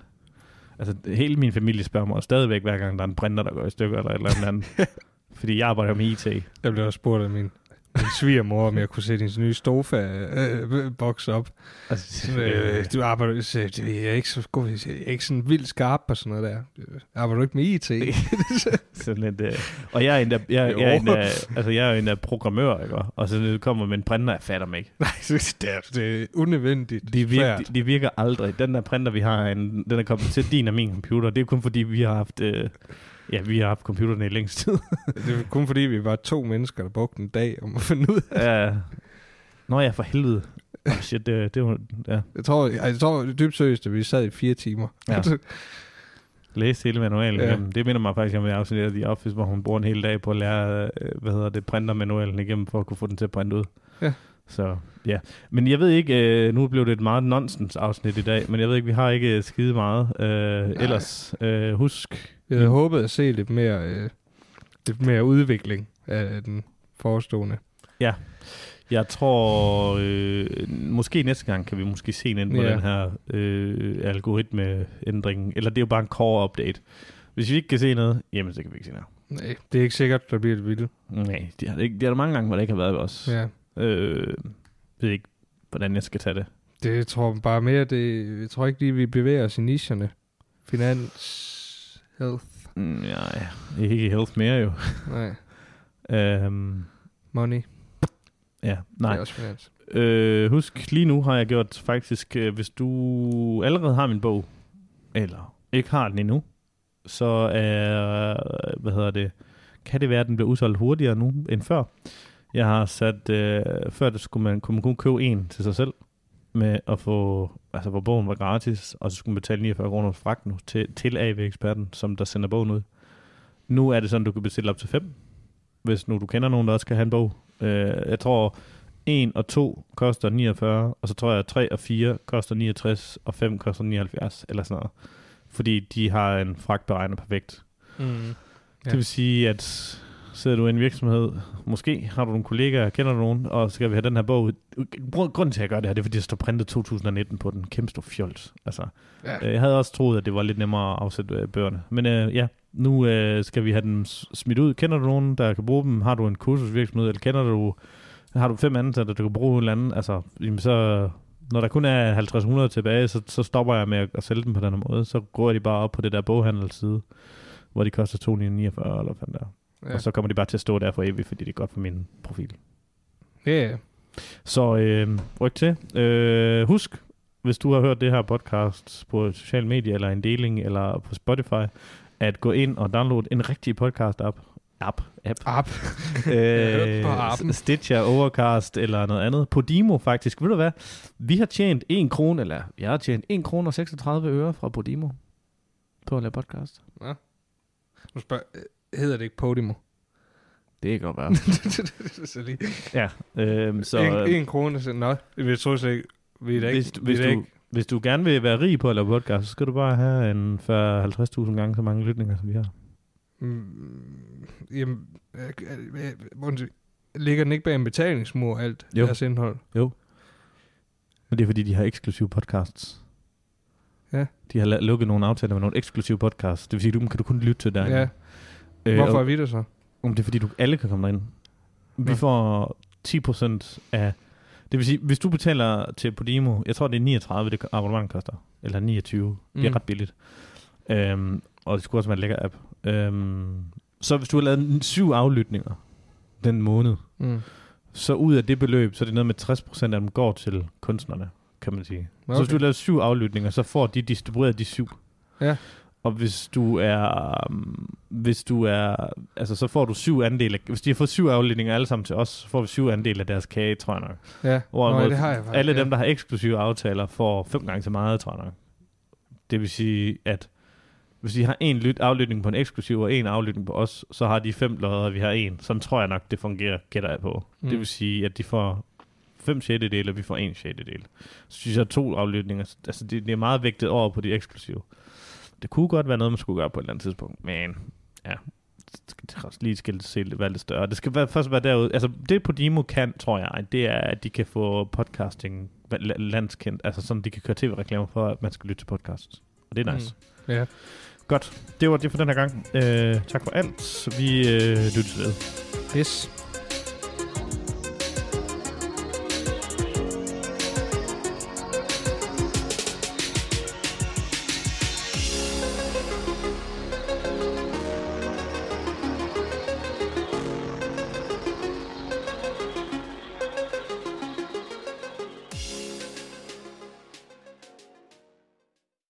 [0.78, 3.66] Altså, hele min familie spørger mig stadigvæk, hver gang der er en printer, der går
[3.66, 4.88] i stykker, eller et eller andet.
[5.38, 6.26] Fordi jeg arbejder med IT.
[6.62, 7.50] Jeg blev også spurgt af min, min
[8.20, 11.48] svigermor, om jeg kunne sætte hendes nye Stofa-boks op.
[11.90, 13.40] Altså, Øh, du arbejder...
[13.40, 14.66] Så, det er ikke så god.
[14.68, 16.84] Jeg er ikke sådan vildt skarp på sådan noget der.
[17.14, 18.14] Arbejder du ikke med IT?
[19.04, 19.52] sådan lidt, øh,
[19.92, 20.78] og jeg er en der, jeg, Jo.
[20.78, 21.16] jeg, er en der,
[21.56, 22.94] altså, jeg er en der programmør, ikke?
[22.96, 24.92] Og så det kommer med en printer, jeg fatter mig ikke.
[25.00, 27.12] Nej, det er, det er unødvendigt.
[27.12, 28.58] De virker, de, de virker aldrig.
[28.58, 31.30] Den der printer, vi har, en, den er kommet til din og min computer.
[31.30, 32.40] Det er kun fordi, vi har haft...
[32.40, 32.68] Øh,
[33.32, 34.72] ja, vi har haft computerne i længst tid.
[35.26, 38.10] Det er kun fordi, vi var to mennesker, der brugte en dag om at finde
[38.12, 38.74] ud af Ja.
[39.68, 40.42] Nå ja, for helvede.
[40.86, 41.78] Oh, shit, det, det var...
[42.08, 42.20] Ja.
[42.36, 44.88] Jeg tror, jeg, jeg tror dybt seriøst, at vi sad i fire timer.
[45.08, 45.22] Ja.
[46.54, 47.46] Læse hele manualen Ja.
[47.46, 47.52] ja.
[47.52, 47.72] igennem.
[47.72, 50.02] Det minder mig faktisk om, at jeg afsnittet i Office, hvor hun bruger en hel
[50.02, 53.16] dag på at lære, øh, hvad hedder det, printermanualen igennem, for at kunne få den
[53.16, 53.64] til at printe ud.
[54.02, 54.12] Ja.
[54.48, 54.76] Så,
[55.06, 55.18] ja.
[55.50, 58.60] Men jeg ved ikke, øh, nu blev det et meget nonsens afsnit i dag, men
[58.60, 60.20] jeg ved ikke, vi har ikke øh, skide meget.
[60.20, 62.32] Øh, ellers, øh, husk...
[62.50, 64.10] Jeg havde håbet at se lidt mere, øh,
[64.86, 66.64] lidt mere udvikling af den
[67.00, 67.56] forestående.
[68.90, 72.62] Jeg tror, øh, måske næste gang kan vi måske se ind på Ja.
[72.68, 72.72] ja.
[72.72, 75.52] den her øh, algoritmeændring.
[75.56, 76.80] Eller det er jo bare en core update.
[77.34, 79.06] Hvis vi ikke kan se noget, jamen så kan vi ikke se noget.
[79.30, 80.90] Nej, det er ikke sikkert, der bliver det vildt.
[81.10, 83.28] Nej, det ikke- det er der mange gange, hvor det ikke har været ved os.
[83.32, 83.46] Ja.
[83.76, 84.34] Øh,
[85.00, 85.28] ved ikke,
[85.70, 86.46] hvordan jeg skal tage det.
[86.82, 89.60] Det jeg tror jeg bare mere, det, jeg tror ikke lige, vi bevæger os i
[89.60, 90.10] nicherne.
[90.64, 92.44] Finans, health,
[92.76, 93.46] Mm, Nej,
[93.80, 94.72] ikke health mere jo.
[95.10, 95.34] nej,
[96.44, 96.84] Øhm,
[97.32, 97.62] money,
[98.62, 99.16] ja, det nej.
[99.16, 99.72] er også finans.
[99.90, 104.44] Øh, husk, lige nu har jeg gjort faktisk, øh, hvis du allerede har min bog,
[105.14, 106.42] eller ikke har den endnu,
[107.06, 107.24] så
[107.54, 108.36] er,
[108.80, 109.30] hvad hedder det,
[109.84, 111.84] kan det være, at den bliver udsolgt hurtigere nu end før.
[112.56, 115.74] Jeg har sat, øh, før det skulle man, kunne man kun købe en til sig
[115.74, 115.94] selv,
[116.52, 120.12] med at få, altså hvor bogen var gratis, og så skulle man betale 49 kroner
[120.12, 122.80] for fragt nu til, til AV-eksperten, som der sender bogen ud.
[123.68, 125.14] Nu er det sådan, du kan bestille op til fem,
[125.82, 127.32] hvis nu du kender nogen, der også skal have en bog.
[127.60, 128.56] Øh, jeg tror,
[129.06, 133.18] 1 og 2 koster 49, og så tror jeg, at 3 og 4 koster 69,
[133.24, 134.90] og 5 koster 79, eller sådan noget.
[135.48, 137.64] Fordi de har en fragtberegner per vægt.
[137.98, 138.04] Mm.
[138.04, 138.34] Ja.
[138.84, 139.62] Det vil sige, at
[140.36, 141.32] sidder du i en virksomhed,
[141.64, 144.22] måske har du nogle kollegaer, kender du nogen, og så skal vi have den her
[144.22, 144.52] bog.
[145.12, 147.50] Grunden til, at jeg gør det her, det er, fordi der står printet 2019 på
[147.50, 147.64] den.
[147.66, 148.54] Kæmpe stor fjols.
[148.66, 148.82] Altså,
[149.24, 149.46] Ja.
[149.46, 151.82] øh, jeg havde også troet, at det var lidt nemmere at afsætte øh, bøgerne.
[151.90, 154.74] Men øh, ja, nu øh, skal vi have dem smidt ud.
[154.74, 156.00] Kender du nogen, der kan bruge dem?
[156.00, 157.74] Har du en kursusvirksomhed, eller kender du
[158.36, 161.08] har du fem ansatte, der kan bruge en eller anden, altså, jamen så,
[161.52, 162.20] når der kun er
[162.66, 165.04] 50-100 tilbage, så, så stopper jeg med at, at sælge dem på den her måde.
[165.04, 167.00] Så går de bare op på det der boghandelsside,
[167.72, 169.46] hvor de koster 249 eller hvad der.
[169.82, 169.88] Ja.
[169.88, 169.94] Ja.
[169.94, 171.72] Og så kommer de bare til at stå der for evigt, fordi det er godt
[171.72, 172.52] for min profil.
[173.46, 173.76] Ja, ja.
[174.44, 175.98] Så øh, ryk til.
[175.98, 177.02] Øh, husk,
[177.42, 181.14] hvis du har hørt det her podcast på sociale medier, eller en deling, eller på
[181.14, 181.66] Spotify,
[182.20, 184.40] at gå ind og downloade en rigtig podcast-app.
[184.80, 185.00] App.
[185.24, 185.40] App.
[185.46, 185.68] App.
[186.24, 189.48] På øh, Stitcher, Overcast eller noget andet.
[189.48, 190.42] Podimo faktisk.
[190.42, 190.70] Ved du hvad?
[191.18, 194.68] Vi har tjent 1 krone, eller jeg har tjent 1 krone og 36 øre fra
[194.68, 195.08] Podimo
[196.06, 196.82] på at lave podcast.
[198.14, 198.42] Nu spørger,
[198.96, 199.72] hedder det ikke Podimo?
[200.82, 201.34] Det kan godt være.
[202.26, 202.58] så lige.
[202.94, 203.08] ja,
[203.42, 203.98] øh, så...
[203.98, 206.08] en, øh, en krone, så nå, vi tror så ikke,
[206.40, 208.78] vi er da ikke, hvis, vi hvis, du, ikke, hvis du gerne vil være rig
[208.78, 212.36] på at lave podcast, så skal du bare have en 40-50.000 gange så mange lytninger,
[212.36, 212.70] som vi har.
[213.38, 215.52] mm, jamen, øh,
[216.42, 216.68] øh,
[217.14, 219.06] ligger den ikke bag en betalingsmur, alt Jo.
[219.06, 219.56] deres indhold?
[221.30, 223.00] Men det er fordi, de har eksklusive podcasts.
[224.12, 224.26] Ja.
[224.52, 226.68] De har lukket nogle aftaler med nogle eksklusive podcasts.
[226.68, 227.98] Det vil sige, du kan du kun lytte til der.
[227.98, 228.08] Ja.
[228.86, 229.62] Øh, Hvorfor er vi det så?
[230.02, 231.22] om det er fordi, du alle kan komme derind.
[231.96, 232.16] Vi Nå.
[232.16, 232.76] får
[233.08, 234.12] 10% af...
[234.72, 238.10] Det vil sige, hvis du betaler til Podimo, jeg tror det er 39, det abonnement
[238.10, 238.32] koster.
[238.62, 239.36] Eller 29.
[239.54, 239.74] Det er Mm.
[239.74, 240.14] ret billigt.
[240.90, 242.54] Øhm, og det skulle også være en lækker app.
[242.84, 243.64] Øhm,
[244.00, 245.72] så hvis du har lavet syv aflytninger
[246.44, 247.40] den måned, Mm.
[247.92, 250.64] så ud af det beløb, så er det noget med 60% af dem går til
[250.80, 251.30] kunstnerne,
[251.60, 252.08] kan man sige.
[252.28, 252.36] Okay.
[252.36, 254.88] Så hvis du laver syv aflytninger, så får de distribueret de syv.
[255.40, 255.56] Ja.
[256.06, 258.96] Og hvis du er, um, hvis du er,
[259.36, 260.58] altså så får du syv andele.
[260.66, 263.20] Hvis de har fået syv aflytninger alle sammen til os, så får vi syv andele
[263.20, 264.16] af deres kage, tror jeg nok.
[264.44, 265.58] Ja, Hvorimod Nå, det har jeg faktisk.
[265.58, 265.78] Alle ja.
[265.78, 268.54] dem, der har eksklusive aftaler, får fem gange så meget, tror jeg nok.
[269.50, 270.48] Det vil sige, at
[271.20, 274.26] hvis de har en lyt aflytning på en eksklusiv og en aflytning på os, så
[274.26, 275.60] har de fem lodder, og vi har en.
[275.60, 277.44] Sådan tror jeg nok, det fungerer, gætter jeg på.
[277.60, 277.68] Mm.
[277.68, 278.84] Det vil sige, at de får
[279.36, 281.02] fem sjettedele, og vi får en sjettedel.
[281.48, 284.82] Så synes jeg, to aflytninger, altså det, det er meget vægtet over på de eksklusive.
[285.66, 287.76] Det kunne godt være noget, man skulle gøre på et eller andet tidspunkt, men
[288.26, 288.32] ja,
[289.22, 290.86] det skal også lige skal se være lidt større.
[290.86, 291.90] Det skal være, først være derude.
[291.94, 296.80] Altså det Podimo kan, tror jeg, det er, at de kan få podcasting la- landskendt,
[296.84, 299.42] altså sådan, de kan køre tv-reklamer for, at man skal lytte til podcasts.
[299.70, 300.14] Og det er nice.
[300.46, 300.54] Mm.
[300.54, 300.64] Ja.
[301.28, 301.62] Godt.
[301.80, 302.66] Det var det for den her gang.
[302.74, 304.08] Øh, tak for alt.
[304.18, 305.32] Vi øh, lyttes ved.
[305.98, 306.45] Yes.